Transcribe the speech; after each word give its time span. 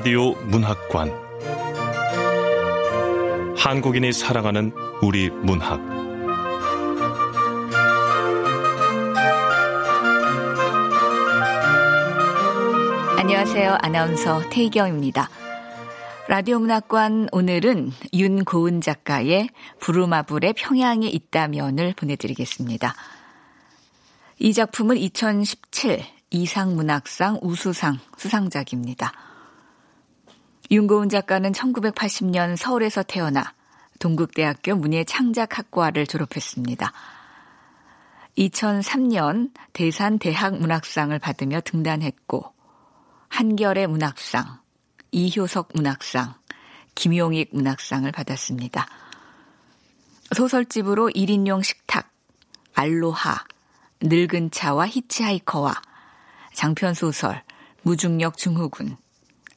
라디오 0.00 0.32
문학관 0.46 1.12
한국인이 3.54 4.14
사랑하는 4.14 4.72
우리 5.02 5.28
문학 5.28 5.78
안녕하세요. 13.18 13.76
아나운서 13.82 14.48
태희경입니다. 14.48 15.28
라디오 16.28 16.60
문학관 16.60 17.28
오늘은 17.30 17.92
윤고은 18.14 18.80
작가의 18.80 19.50
부루마블의 19.80 20.54
평양에 20.54 21.08
있다면을 21.08 21.92
보내드리겠습니다. 21.94 22.94
이 24.38 24.54
작품은 24.54 24.96
2017 24.96 26.02
이상문학상 26.30 27.40
우수상 27.42 27.98
수상작입니다. 28.16 29.29
윤고은 30.72 31.08
작가는 31.08 31.50
1980년 31.50 32.56
서울에서 32.56 33.02
태어나 33.02 33.54
동국대학교 33.98 34.76
문예창작학과를 34.76 36.06
졸업했습니다. 36.06 36.92
2003년 38.38 39.50
대산 39.72 40.20
대학 40.20 40.56
문학상을 40.56 41.18
받으며 41.18 41.60
등단했고 41.62 42.54
한결의 43.28 43.88
문학상, 43.88 44.60
이효석 45.10 45.70
문학상, 45.74 46.34
김용익 46.94 47.50
문학상을 47.52 48.10
받았습니다. 48.12 48.86
소설집으로 50.36 51.10
1인용 51.10 51.64
식탁, 51.64 52.12
알로하, 52.74 53.44
늙은 54.02 54.52
차와 54.52 54.86
히치하이커와 54.86 55.74
장편소설, 56.54 57.42
무중력 57.82 58.36
증후군, 58.36 58.96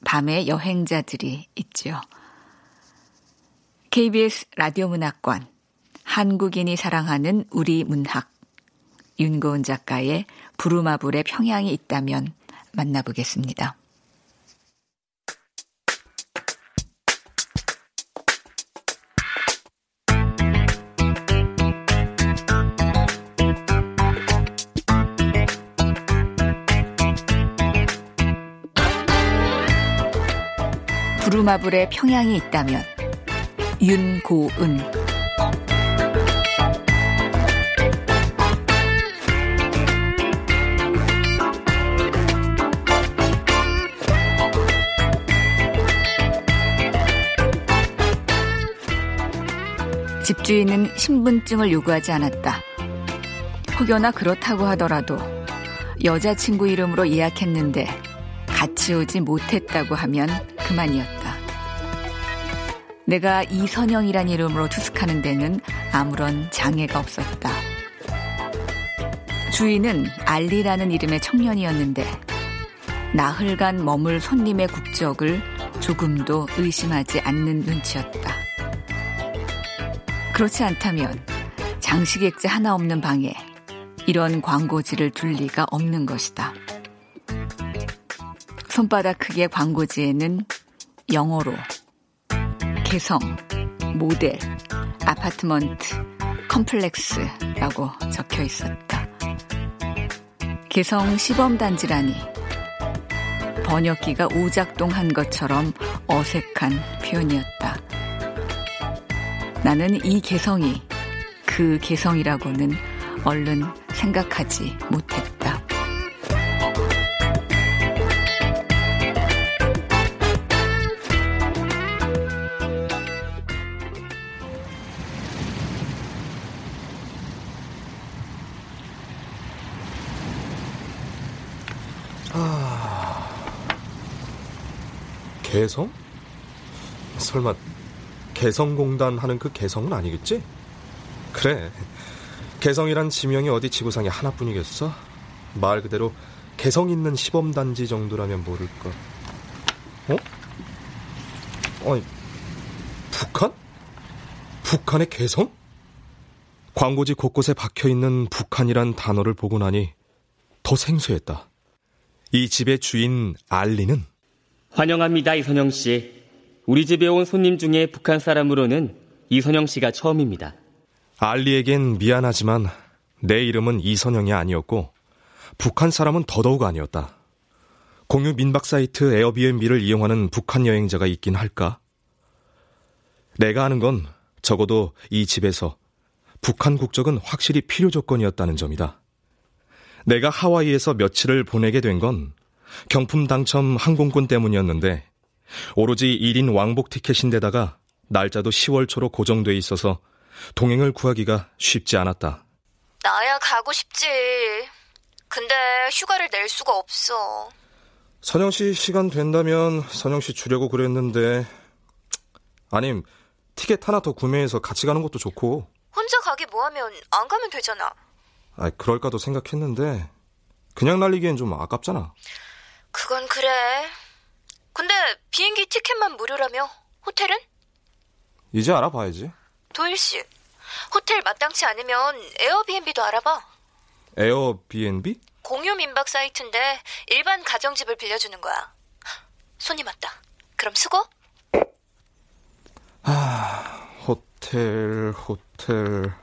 밤의 0.05 0.47
여행자들이 0.47 1.47
있지요. 1.55 2.01
KBS 3.89 4.47
라디오 4.55 4.87
문학관, 4.87 5.47
한국인이 6.03 6.75
사랑하는 6.75 7.45
우리 7.51 7.83
문학, 7.83 8.31
윤고은 9.19 9.63
작가의 9.63 10.25
부루마블의 10.57 11.23
평양이 11.23 11.71
있다면 11.71 12.33
만나보겠습니다. 12.73 13.75
부루마블의 31.43 31.89
평양이 31.91 32.37
있다면 32.37 32.81
윤고은 33.81 34.79
집주인은 50.23 50.91
신분증을 50.95 51.71
요구하지 51.73 52.13
않았다. 52.13 52.61
혹여나 53.77 54.11
그렇다고 54.11 54.65
하더라도 54.67 55.17
여자친구 56.03 56.69
이름으로 56.69 57.09
예약했는데 57.09 57.87
같이 58.47 58.93
오지 58.93 59.19
못했다고 59.21 59.95
하면 59.95 60.29
그만이었다. 60.57 61.22
내가 63.05 63.43
이선영이란 63.43 64.29
이름으로 64.29 64.69
투숙하는 64.69 65.21
데는 65.21 65.59
아무런 65.91 66.49
장애가 66.51 66.99
없었다. 66.99 67.51
주인은 69.51 70.07
알리라는 70.25 70.91
이름의 70.91 71.21
청년이었는데 71.21 72.05
나흘간 73.13 73.83
머물 73.83 74.19
손님의 74.19 74.67
국적을 74.67 75.41
조금도 75.79 76.47
의심하지 76.57 77.19
않는 77.19 77.59
눈치였다. 77.61 78.33
그렇지 80.33 80.63
않다면 80.63 81.23
장식 81.79 82.23
액자 82.23 82.49
하나 82.49 82.73
없는 82.73 83.01
방에 83.01 83.33
이런 84.07 84.41
광고지를 84.41 85.11
둘 85.11 85.33
리가 85.33 85.67
없는 85.69 86.05
것이다. 86.05 86.53
손바닥 88.69 89.19
크기의 89.19 89.49
광고지에는 89.49 90.41
영어로 91.11 91.53
개성, 92.93 93.17
모델, 93.95 94.37
아파트먼트, 95.03 95.95
컴플렉스라고 96.47 97.89
적혀 98.11 98.43
있었다. 98.43 99.09
개성 100.69 101.17
시범단지라니 101.17 102.13
번역기가 103.65 104.27
오작동한 104.35 105.11
것처럼 105.11 105.73
어색한 106.05 106.79
표현이었다. 107.03 107.81
나는 109.63 109.95
이 110.05 110.21
개성이 110.21 110.79
그 111.47 111.79
개성이라고는 111.81 112.75
얼른 113.23 113.63
생각하지 113.91 114.77
못했다. 114.91 115.22
개성? 135.63 135.89
설마 137.19 137.55
개성공단 138.33 139.17
하는 139.17 139.39
그 139.39 139.49
개성은 139.53 139.93
아니겠지? 139.93 140.43
그래. 141.31 141.71
개성이란 142.59 143.09
지명이 143.09 143.47
어디 143.47 143.69
지구상에 143.69 144.09
하나뿐이겠어? 144.09 144.93
말 145.53 145.81
그대로 145.81 146.11
개성 146.57 146.89
있는 146.89 147.15
시범단지 147.15 147.87
정도라면 147.87 148.43
모를까. 148.43 148.89
어? 150.09 150.17
아니, 151.89 152.03
북한? 153.11 153.53
북한의 154.63 155.09
개성? 155.09 155.49
광고지 156.75 157.13
곳곳에 157.13 157.53
박혀 157.53 157.87
있는 157.87 158.27
북한이란 158.27 158.97
단어를 158.97 159.33
보고 159.33 159.59
나니 159.59 159.93
더 160.61 160.75
생소했다. 160.75 161.49
이 162.33 162.49
집의 162.49 162.79
주인 162.79 163.35
알리는 163.47 164.03
환영합니다, 164.73 165.35
이선영 165.35 165.69
씨. 165.69 166.23
우리 166.65 166.85
집에 166.85 167.07
온 167.07 167.25
손님 167.25 167.57
중에 167.57 167.87
북한 167.87 168.19
사람으로는 168.19 168.95
이선영 169.29 169.67
씨가 169.67 169.91
처음입니다. 169.91 170.55
알리에겐 171.19 171.99
미안하지만 171.99 172.67
내 173.21 173.43
이름은 173.43 173.79
이선영이 173.81 174.33
아니었고 174.33 174.91
북한 175.57 175.91
사람은 175.91 176.23
더더욱 176.25 176.63
아니었다. 176.63 177.15
공유 178.07 178.33
민박 178.35 178.65
사이트 178.65 179.13
에어비앤비를 179.15 179.81
이용하는 179.81 180.29
북한 180.29 180.65
여행자가 180.65 181.05
있긴 181.05 181.35
할까? 181.35 181.79
내가 183.37 183.65
아는 183.65 183.79
건 183.79 184.05
적어도 184.41 184.93
이 185.09 185.25
집에서 185.25 185.77
북한 186.41 186.77
국적은 186.77 187.17
확실히 187.17 187.61
필요 187.61 187.89
조건이었다는 187.89 188.55
점이다. 188.57 188.99
내가 190.05 190.29
하와이에서 190.29 190.95
며칠을 190.95 191.43
보내게 191.43 191.79
된 191.79 191.99
건 191.99 192.33
경품 192.89 193.27
당첨 193.27 193.75
항공권 193.75 194.27
때문이었는데 194.27 195.03
오로지 195.75 196.07
1인 196.07 196.55
왕복 196.55 196.89
티켓인데다가 196.89 197.77
날짜도 198.09 198.49
10월 198.49 198.87
초로 198.87 199.09
고정돼 199.09 199.55
있어서 199.55 199.99
동행을 200.55 200.91
구하기가 200.91 201.49
쉽지 201.57 201.97
않았다. 201.97 202.43
나야 203.03 203.39
가고 203.39 203.71
싶지. 203.71 204.07
근데 205.27 205.55
휴가를 205.91 206.29
낼 206.31 206.47
수가 206.47 206.77
없어. 206.77 207.49
선영 208.21 208.51
씨 208.51 208.73
시간 208.73 209.09
된다면 209.09 209.81
선영 209.89 210.21
씨 210.21 210.33
주려고 210.33 210.69
그랬는데 210.69 211.45
아님 212.71 213.03
티켓 213.55 213.87
하나 213.87 213.99
더 213.99 214.13
구매해서 214.13 214.59
같이 214.59 214.85
가는 214.85 215.01
것도 215.01 215.19
좋고 215.19 215.67
혼자 215.95 216.19
가기 216.21 216.45
뭐하면 216.47 216.91
안 217.11 217.27
가면 217.27 217.49
되잖아. 217.49 217.93
아 218.55 218.69
그럴까도 218.69 219.17
생각했는데 219.17 220.09
그냥 220.73 220.99
날리기엔 220.99 221.37
좀 221.37 221.53
아깝잖아. 221.53 222.13
그건 222.93 223.27
그래. 223.27 223.85
근데 224.71 224.93
비행기 225.31 225.65
티켓만 225.65 226.15
무료라며 226.15 226.69
호텔은? 227.05 227.37
이제 228.53 228.71
알아봐야지. 228.71 229.31
도일 229.73 229.97
씨, 229.97 230.23
호텔 230.93 231.21
마땅치 231.23 231.65
않으면 231.65 232.15
에어비앤비도 232.39 233.03
알아봐. 233.03 233.45
에어비앤비? 234.17 235.19
공유 235.41 235.75
민박 235.75 236.07
사이트인데 236.07 236.81
일반 237.07 237.43
가정집을 237.43 237.95
빌려주는 237.97 238.39
거야. 238.39 238.73
손님 239.57 239.87
왔다. 239.87 240.13
그럼 240.55 240.75
수고. 240.75 241.03
호텔 244.07 245.11
호텔. 245.11 246.13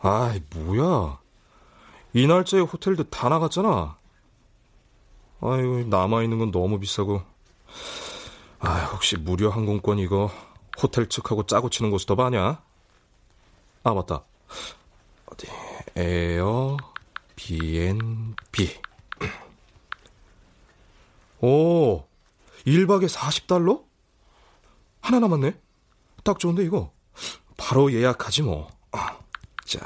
아이 0.00 0.42
뭐야? 0.54 1.20
이 2.12 2.26
날짜에 2.26 2.60
호텔도 2.60 3.04
다 3.10 3.28
나갔잖아. 3.28 3.96
아이고 5.42 5.84
남아 5.84 6.22
있는 6.22 6.38
건 6.38 6.50
너무 6.50 6.78
비싸고. 6.78 7.22
아 8.58 8.84
혹시 8.92 9.16
무료 9.16 9.50
항공권 9.50 9.98
이거 9.98 10.30
호텔 10.82 11.08
측하고 11.08 11.46
짜고 11.46 11.70
치는 11.70 11.90
곳이 11.90 12.06
더 12.06 12.14
많냐? 12.14 12.62
아 13.82 13.94
맞다. 13.94 14.22
어디 15.26 15.46
에어 15.96 16.76
비앤비. 17.36 18.80
오 21.40 22.04
1박에 22.66 23.08
40달러? 23.08 23.82
하나 25.00 25.20
남았네. 25.20 25.58
딱 26.22 26.38
좋은데 26.38 26.64
이거. 26.64 26.92
바로 27.56 27.92
예약하지 27.92 28.42
뭐. 28.42 28.68
아, 28.92 29.16
자. 29.64 29.80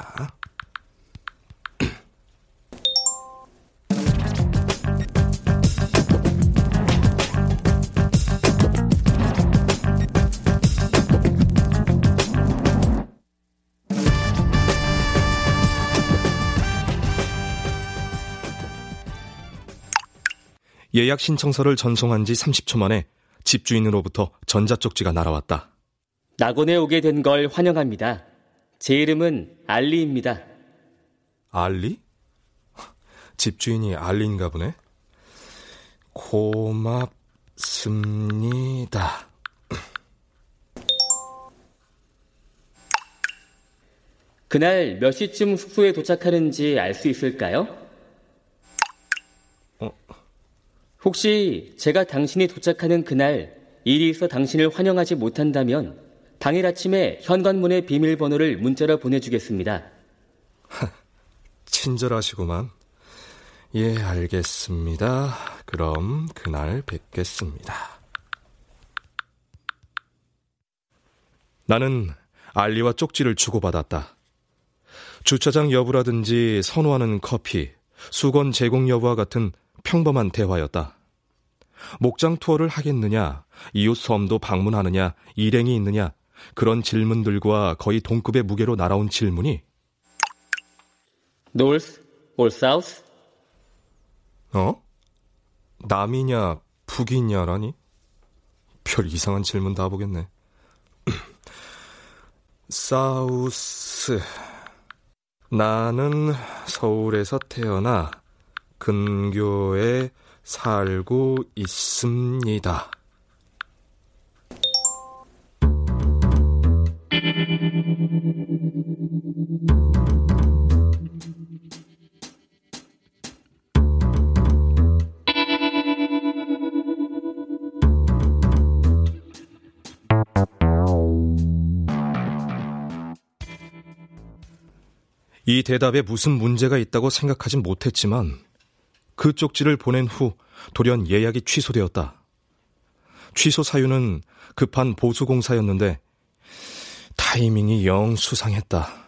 예약 20.95 21.19
신청서를 21.19 21.75
전송한 21.75 22.25
지 22.25 22.33
30초 22.33 22.77
만에 22.79 23.05
집주인으로부터 23.43 24.31
전자쪽지가 24.45 25.11
날아왔다. 25.11 25.69
낙원에 26.37 26.75
오게 26.77 27.01
된 27.01 27.21
걸 27.21 27.47
환영합니다. 27.51 28.23
제 28.79 28.95
이름은 28.95 29.57
알리입니다. 29.67 30.41
알리? 31.51 31.99
집주인이 33.37 33.95
알리인가 33.95 34.49
보네. 34.49 34.73
고맙습니다. 37.55 39.27
그날 44.47 44.97
몇 44.99 45.11
시쯤 45.11 45.57
숙소에 45.57 45.91
도착하는지 45.93 46.79
알 46.79 46.93
수 46.93 47.07
있을까요? 47.09 47.67
어. 49.79 49.91
혹시 51.05 51.73
제가 51.77 52.03
당신이 52.03 52.47
도착하는 52.47 53.03
그날 53.03 53.55
일이 53.83 54.09
있어 54.09 54.27
당신을 54.27 54.69
환영하지 54.69 55.15
못한다면 55.15 55.99
당일 56.39 56.65
아침에 56.65 57.19
현관문의 57.21 57.85
비밀번호를 57.85 58.57
문자로 58.57 58.97
보내주겠습니다. 58.97 59.83
친절하시구만. 61.65 62.71
예, 63.75 63.95
알겠습니다. 63.97 65.35
그럼 65.65 66.27
그날 66.33 66.81
뵙겠습니다. 66.81 67.73
나는 71.67 72.09
알리와 72.53 72.93
쪽지를 72.93 73.35
주고받았다. 73.35 74.15
주차장 75.23 75.71
여부라든지 75.71 76.61
선호하는 76.63 77.21
커피, 77.21 77.71
수건 78.11 78.51
제공 78.51 78.87
여부와 78.89 79.15
같은 79.15 79.51
평범한 79.85 80.31
대화였다. 80.31 80.97
목장 81.99 82.35
투어를 82.37 82.67
하겠느냐, 82.67 83.45
이웃 83.73 83.95
섬도 83.95 84.39
방문하느냐, 84.39 85.13
일행이 85.35 85.73
있느냐, 85.75 86.11
그런 86.53 86.83
질문들과 86.83 87.75
거의 87.75 88.01
동급의 88.01 88.43
무게로 88.43 88.75
날아온 88.75 89.09
질문이 89.09 89.61
North 91.55 92.01
or 92.35 92.47
South? 92.53 93.03
어? 94.53 94.81
남이냐, 95.87 96.59
북이냐라니? 96.87 97.73
별 98.83 99.07
이상한 99.07 99.43
질문 99.43 99.73
다 99.73 99.87
보겠네. 99.87 100.27
사우스. 102.69 104.19
나는 105.49 106.33
서울에서 106.65 107.39
태어나 107.47 108.11
근교에 108.77 110.09
살고 110.43 111.37
있습니다. 111.55 112.91
이 135.47 135.61
대답에 135.61 136.01
무슨 136.01 136.31
문제가 136.31 136.77
있다고 136.77 137.11
생각하진 137.11 137.61
못했지만 137.61 138.44
그 139.15 139.33
쪽지를 139.33 139.77
보낸 139.77 140.07
후 140.07 140.35
돌연 140.73 141.09
예약이 141.09 141.41
취소되었다. 141.41 142.21
취소 143.33 143.63
사유는 143.63 144.21
급한 144.55 144.95
보수공사였는데 144.95 145.99
타이밍이 147.17 147.85
영 147.85 148.15
수상했다. 148.15 149.05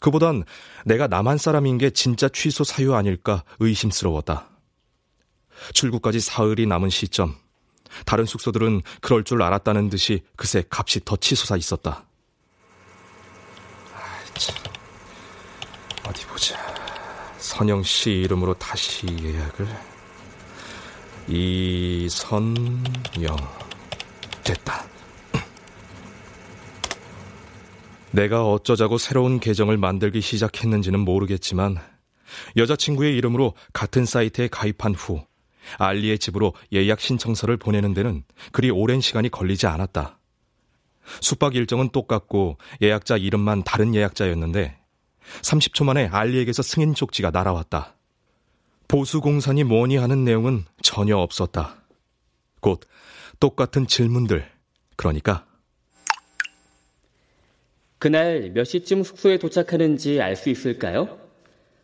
그보단 0.00 0.44
내가 0.84 1.06
남한 1.06 1.38
사람인 1.38 1.78
게 1.78 1.90
진짜 1.90 2.28
취소 2.28 2.64
사유 2.64 2.94
아닐까 2.94 3.44
의심스러웠다. 3.60 4.48
출국까지 5.74 6.20
사흘이 6.20 6.66
남은 6.66 6.90
시점. 6.90 7.36
다른 8.06 8.24
숙소들은 8.24 8.82
그럴 9.00 9.22
줄 9.22 9.42
알았다는 9.42 9.90
듯이 9.90 10.22
그새 10.36 10.64
값이 10.68 11.00
더 11.04 11.16
치솟아 11.16 11.56
있었다. 11.56 12.04
아이, 13.94 14.34
참. 14.34 14.56
어디 16.04 16.26
보자. 16.26 16.71
선영 17.52 17.82
씨 17.82 18.12
이름으로 18.12 18.54
다시 18.54 19.06
예약을. 19.06 19.68
이선영. 21.28 23.36
됐다. 24.42 24.86
내가 28.10 28.48
어쩌자고 28.48 28.96
새로운 28.96 29.38
계정을 29.38 29.76
만들기 29.76 30.22
시작했는지는 30.22 31.00
모르겠지만 31.00 31.76
여자친구의 32.56 33.18
이름으로 33.18 33.52
같은 33.74 34.06
사이트에 34.06 34.48
가입한 34.48 34.94
후 34.94 35.22
알리의 35.76 36.20
집으로 36.20 36.54
예약 36.72 37.00
신청서를 37.00 37.58
보내는 37.58 37.92
데는 37.92 38.24
그리 38.52 38.70
오랜 38.70 39.02
시간이 39.02 39.28
걸리지 39.28 39.66
않았다. 39.66 40.18
숙박 41.20 41.54
일정은 41.54 41.90
똑같고 41.90 42.56
예약자 42.80 43.18
이름만 43.18 43.62
다른 43.62 43.94
예약자였는데 43.94 44.81
30초 45.42 45.84
만에 45.84 46.06
알리에게서 46.06 46.62
승인 46.62 46.94
쪽지가 46.94 47.30
날아왔다. 47.30 47.94
보수공산이 48.88 49.64
뭐니 49.64 49.96
하는 49.96 50.24
내용은 50.24 50.64
전혀 50.82 51.16
없었다. 51.16 51.76
곧 52.60 52.80
똑같은 53.40 53.86
질문들. 53.86 54.46
그러니까 54.96 55.46
그날 57.98 58.50
몇 58.52 58.64
시쯤 58.64 59.04
숙소에 59.04 59.38
도착하는지 59.38 60.20
알 60.20 60.36
수 60.36 60.50
있을까요? 60.50 61.18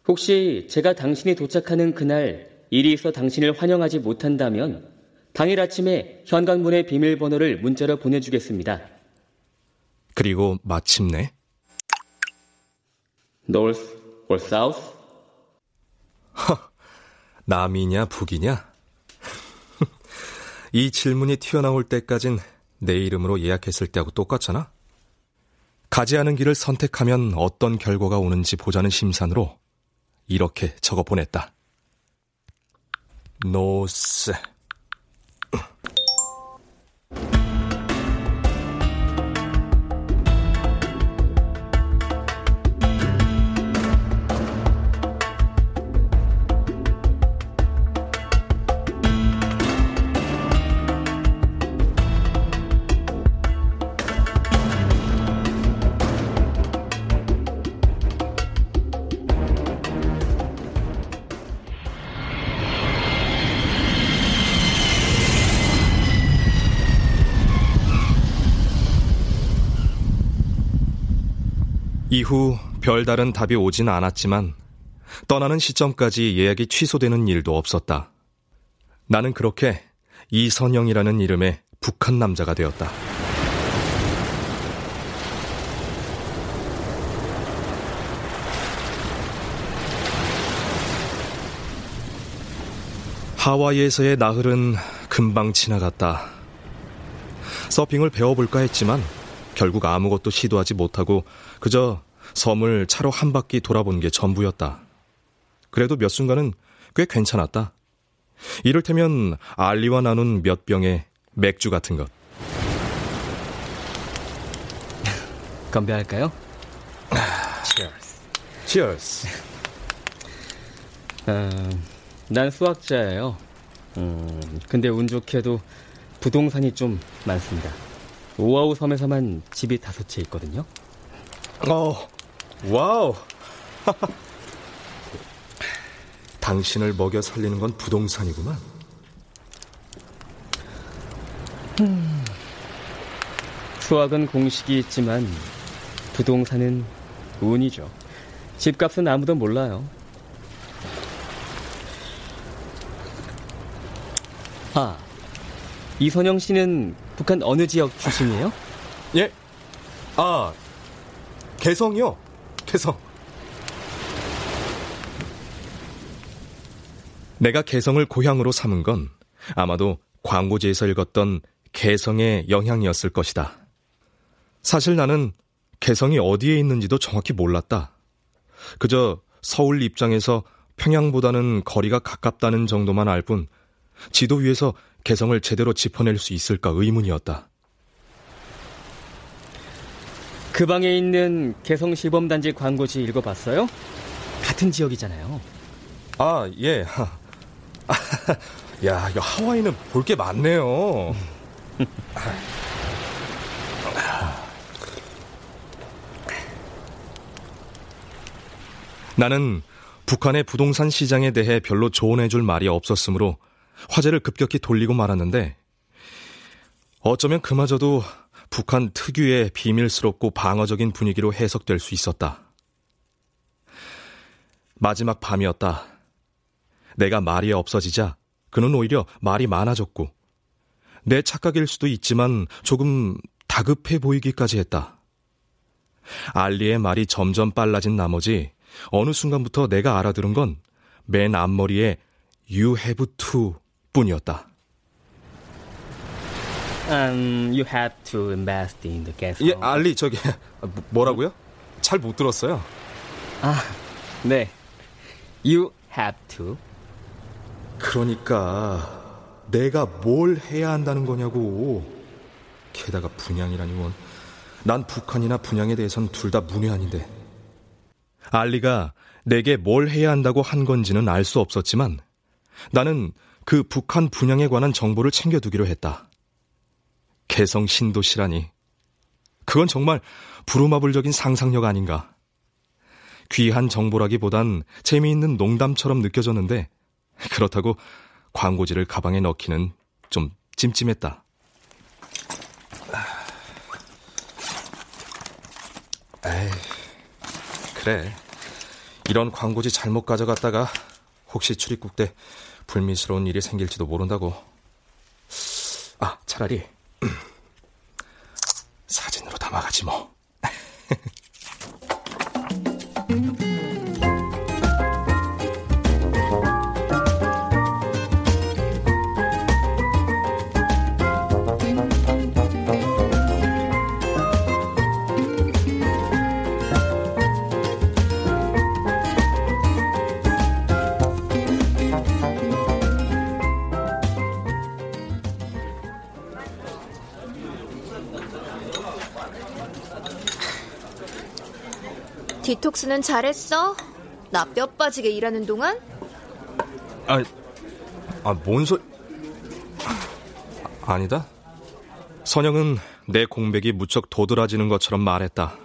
혹시 0.07 0.67
제가 0.69 0.95
당신이 0.95 1.35
도착하는 1.35 1.95
그날 1.95 2.49
일이 2.71 2.93
있어 2.93 3.13
당신을 3.13 3.53
환영하지 3.53 4.01
못한다면 4.01 4.91
당일 5.33 5.61
아침에 5.61 6.23
현관문의 6.27 6.87
비밀번호를 6.87 7.61
문자로 7.61 7.99
보내주겠습니다. 7.99 8.81
그리고 10.15 10.59
마침내 10.63 11.31
North 13.49 13.97
or 14.29 14.43
South? 14.43 14.81
남이냐 17.47 18.07
북이냐? 18.07 18.69
이 20.73 20.91
질문이 20.91 21.37
튀어나올 21.39 21.85
때까진 21.85 22.39
내 22.79 22.95
이름으로 22.95 23.41
예약했을 23.41 23.87
때하고 23.87 24.11
똑같잖아? 24.11 24.71
가지 25.91 26.19
않은 26.19 26.37
길을 26.37 26.55
선택하면 26.55 27.33
어떤 27.35 27.79
결과가 27.79 28.19
오는지 28.19 28.57
보자는 28.57 28.91
심산으로 28.91 29.59
이렇게 30.27 30.77
적어 30.77 31.03
보냈다. 31.03 31.53
노스. 33.47 34.33
이후 72.19 72.59
별다른 72.81 73.33
답이 73.33 73.55
오진 73.55 73.89
않았지만 73.89 74.55
떠나는 75.29 75.61
시점까지 75.61 76.37
예약이 76.37 76.67
취소되는 76.67 77.29
일도 77.29 77.57
없었다. 77.57 78.11
나는 79.07 79.33
그렇게 79.33 79.81
이선영이라는 80.31 81.21
이름의 81.21 81.61
북한 81.81 82.19
남자가 82.19 82.55
되었다. 82.55 82.91
하와이에서의 93.37 94.17
나흘은 94.17 94.75
금방 95.09 95.53
지나갔다. 95.53 96.31
서핑을 97.71 98.11
배워볼까 98.11 98.59
했지만 98.59 99.01
결국 99.55 99.85
아무것도 99.87 100.31
시도하지 100.31 100.75
못하고 100.75 101.25
그저 101.61 102.03
섬을 102.39 102.87
차로 102.87 103.11
한 103.11 103.33
바퀴 103.33 103.61
돌아본 103.61 104.01
게 104.01 104.09
전부였다. 104.09 104.81
그래도 105.71 105.97
몇 105.97 106.09
순간은 106.09 106.55
꽤 106.95 107.05
괜찮았다. 107.05 107.73
이를테면 108.65 109.37
알리와 109.57 110.01
나눈 110.01 110.43
몇 110.43 110.65
병의 110.65 111.05
맥주 111.35 111.69
같은 111.69 111.97
것. 111.97 112.09
건배할까요? 115.73 116.33
Cheers. 117.65 118.21
Cheers. 118.67 119.29
음, 121.29 121.85
난 122.29 122.51
수학자예요. 122.51 123.37
음, 123.97 124.61
근데 124.69 124.89
운 124.89 125.07
좋게도 125.07 125.61
부동산이 126.21 126.73
좀 126.73 127.01
많습니다. 127.25 127.71
오아후 128.39 128.75
섬에서만 128.75 129.43
집이 129.51 129.79
다섯 129.79 130.09
채 130.09 130.21
있거든요. 130.23 130.65
어, 131.69 132.09
wow. 132.67 133.15
당신을 136.41 136.95
먹여 136.95 137.21
살리는 137.23 137.59
건 137.61 137.77
부동산이구만. 137.77 138.57
수학은 143.81 144.27
공식이 144.27 144.79
있지만 144.81 145.27
부동산은 146.15 146.85
운이죠. 147.41 147.89
집값은 148.59 149.07
아무도 149.07 149.35
몰라요. 149.35 149.85
아, 154.75 154.97
이선영 155.99 156.39
씨는 156.39 156.95
북한 157.17 157.43
어느 157.43 157.67
지역 157.67 157.97
출신이에요? 157.99 158.53
예? 159.17 159.33
아, 160.17 160.53
개성이요? 161.61 162.28
개성. 162.69 162.99
내가 167.39 167.63
개성을 167.63 168.05
고향으로 168.05 168.53
삼은 168.53 168.83
건 168.83 169.09
아마도 169.55 169.99
광고지에서 170.23 170.87
읽었던 170.89 171.41
개성의 171.73 172.51
영향이었을 172.51 173.11
것이다. 173.11 173.57
사실 174.63 174.97
나는 174.97 175.33
개성이 175.81 176.19
어디에 176.19 176.59
있는지도 176.59 176.99
정확히 176.99 177.33
몰랐다. 177.33 177.93
그저 178.79 179.23
서울 179.41 179.83
입장에서 179.83 180.43
평양보다는 180.77 181.65
거리가 181.65 182.01
가깝다는 182.01 182.67
정도만 182.67 183.09
알 183.09 183.23
뿐 183.23 183.47
지도 184.13 184.37
위에서 184.37 184.75
개성을 185.05 185.41
제대로 185.41 185.73
짚어낼 185.73 186.19
수 186.19 186.35
있을까 186.35 186.71
의문이었다. 186.75 187.49
그 190.59 190.67
방에 190.67 190.91
있는 190.99 191.55
개성 191.63 191.95
시범단지 191.95 192.51
광고지 192.51 193.01
읽어봤어요? 193.05 193.69
같은 194.43 194.73
지역이잖아요. 194.73 195.41
아, 196.19 196.51
예. 196.59 196.85
야, 198.85 199.09
이거 199.09 199.21
하와이는 199.21 199.73
볼 199.93 200.03
게 200.03 200.17
많네요. 200.17 201.15
나는 209.17 209.63
북한의 210.07 210.43
부동산 210.43 210.91
시장에 210.91 211.31
대해 211.31 211.61
별로 211.61 211.89
조언해줄 211.89 212.43
말이 212.43 212.67
없었으므로 212.67 213.37
화제를 213.91 214.19
급격히 214.19 214.59
돌리고 214.59 214.93
말았는데 214.93 215.55
어쩌면 217.03 217.41
그마저도 217.43 218.03
북한 218.51 218.91
특유의 218.93 219.51
비밀스럽고 219.55 220.31
방어적인 220.31 220.93
분위기로 220.93 221.33
해석될 221.33 221.79
수 221.79 221.95
있었다. 221.95 222.53
마지막 224.77 225.21
밤이었다. 225.21 225.85
내가 226.97 227.21
말이 227.21 227.53
없어지자 227.53 228.17
그는 228.51 228.75
오히려 228.75 229.07
말이 229.21 229.47
많아졌고 229.47 230.11
내 231.05 231.23
착각일 231.23 231.67
수도 231.67 231.87
있지만 231.87 232.47
조금 232.63 233.17
다급해 233.47 233.99
보이기까지 233.99 234.59
했다. 234.59 235.01
알리의 236.35 236.79
말이 236.79 237.07
점점 237.07 237.51
빨라진 237.51 237.97
나머지 237.97 238.53
어느 238.91 239.13
순간부터 239.13 239.69
내가 239.69 239.99
알아들은 239.99 240.35
건 240.35 240.69
맨 241.09 241.35
앞머리에 241.35 241.97
You 242.51 242.77
have 242.79 243.07
to 243.17 243.57
뿐이었다. 243.93 244.48
Um, 246.89 247.53
you 247.53 247.65
have 247.71 247.95
to 248.11 248.31
invest 248.31 248.87
in 248.89 249.05
the 249.05 249.15
gas. 249.17 249.43
예, 249.45 249.55
알리 249.61 249.95
저기 249.95 250.17
뭐- 250.61 250.71
뭐라고요? 250.91 251.33
잘 251.83 251.99
못 251.99 252.17
들었어요. 252.17 252.63
아, 253.43 253.61
네. 254.25 254.49
You 255.45 255.71
have 255.97 256.17
to. 256.29 256.57
그러니까 257.79 259.45
내가 259.51 259.87
뭘 259.87 260.37
해야 260.51 260.71
한다는 260.71 261.05
거냐고. 261.07 261.85
게다가 262.73 263.09
분양이라니 263.09 263.81
원. 263.81 263.93
난 264.65 264.87
북한이나 264.87 265.37
분양에 265.39 265.75
대해선 265.77 266.09
둘 266.09 266.31
다 266.31 266.41
문외한인데. 266.41 267.07
알리가 268.31 268.93
내게 269.25 269.57
뭘 269.57 269.89
해야 269.89 270.11
한다고 270.11 270.43
한 270.43 270.65
건지는 270.65 271.09
알 271.09 271.25
수 271.25 271.41
없었지만 271.41 271.99
나는 272.73 273.13
그 273.45 273.63
북한 273.63 274.09
분양에 274.09 274.49
관한 274.49 274.73
정보를 274.73 275.11
챙겨두기로 275.11 275.67
했다. 275.67 276.08
개성 277.29 277.67
신도시라니. 277.67 278.51
그건 279.45 279.69
정말 279.69 280.01
부루마블적인 280.47 281.13
상상력 281.13 281.65
아닌가. 281.65 282.13
귀한 283.31 283.69
정보라기보단 283.69 284.63
재미있는 284.83 285.37
농담처럼 285.37 286.01
느껴졌는데 286.01 286.69
그렇다고 287.31 287.77
광고지를 288.33 288.85
가방에 288.87 289.21
넣기는 289.21 289.73
좀 290.11 290.31
찜찜했다. 290.57 291.23
에이, 296.27 296.51
그래. 297.75 298.15
이런 299.09 299.31
광고지 299.31 299.71
잘못 299.71 300.05
가져갔다가 300.05 300.69
혹시 301.33 301.57
출입국 301.57 301.97
때 301.97 302.13
불미스러운 302.67 303.27
일이 303.27 303.41
생길지도 303.41 303.87
모른다고. 303.87 304.35
아, 306.01 306.19
차라리 306.27 306.65
사진으로 308.87 309.37
담아가지 309.39 309.85
뭐. 309.85 310.15
디톡스는 342.49 343.03
잘했어? 343.03 343.77
나 344.31 344.47
뼈 344.47 344.65
빠지게 344.65 345.11
일하는 345.11 345.45
동안? 345.45 345.79
아, 347.07 347.23
아, 348.25 348.33
뭔 348.43 348.65
소... 348.65 348.79
아, 350.87 350.95
아니다. 350.95 351.27
선영은 352.25 352.79
내 353.07 353.27
공백이 353.27 353.73
무척 353.73 354.09
도드라지는 354.09 354.71
것처럼 354.71 355.03
말했다. 355.03 355.59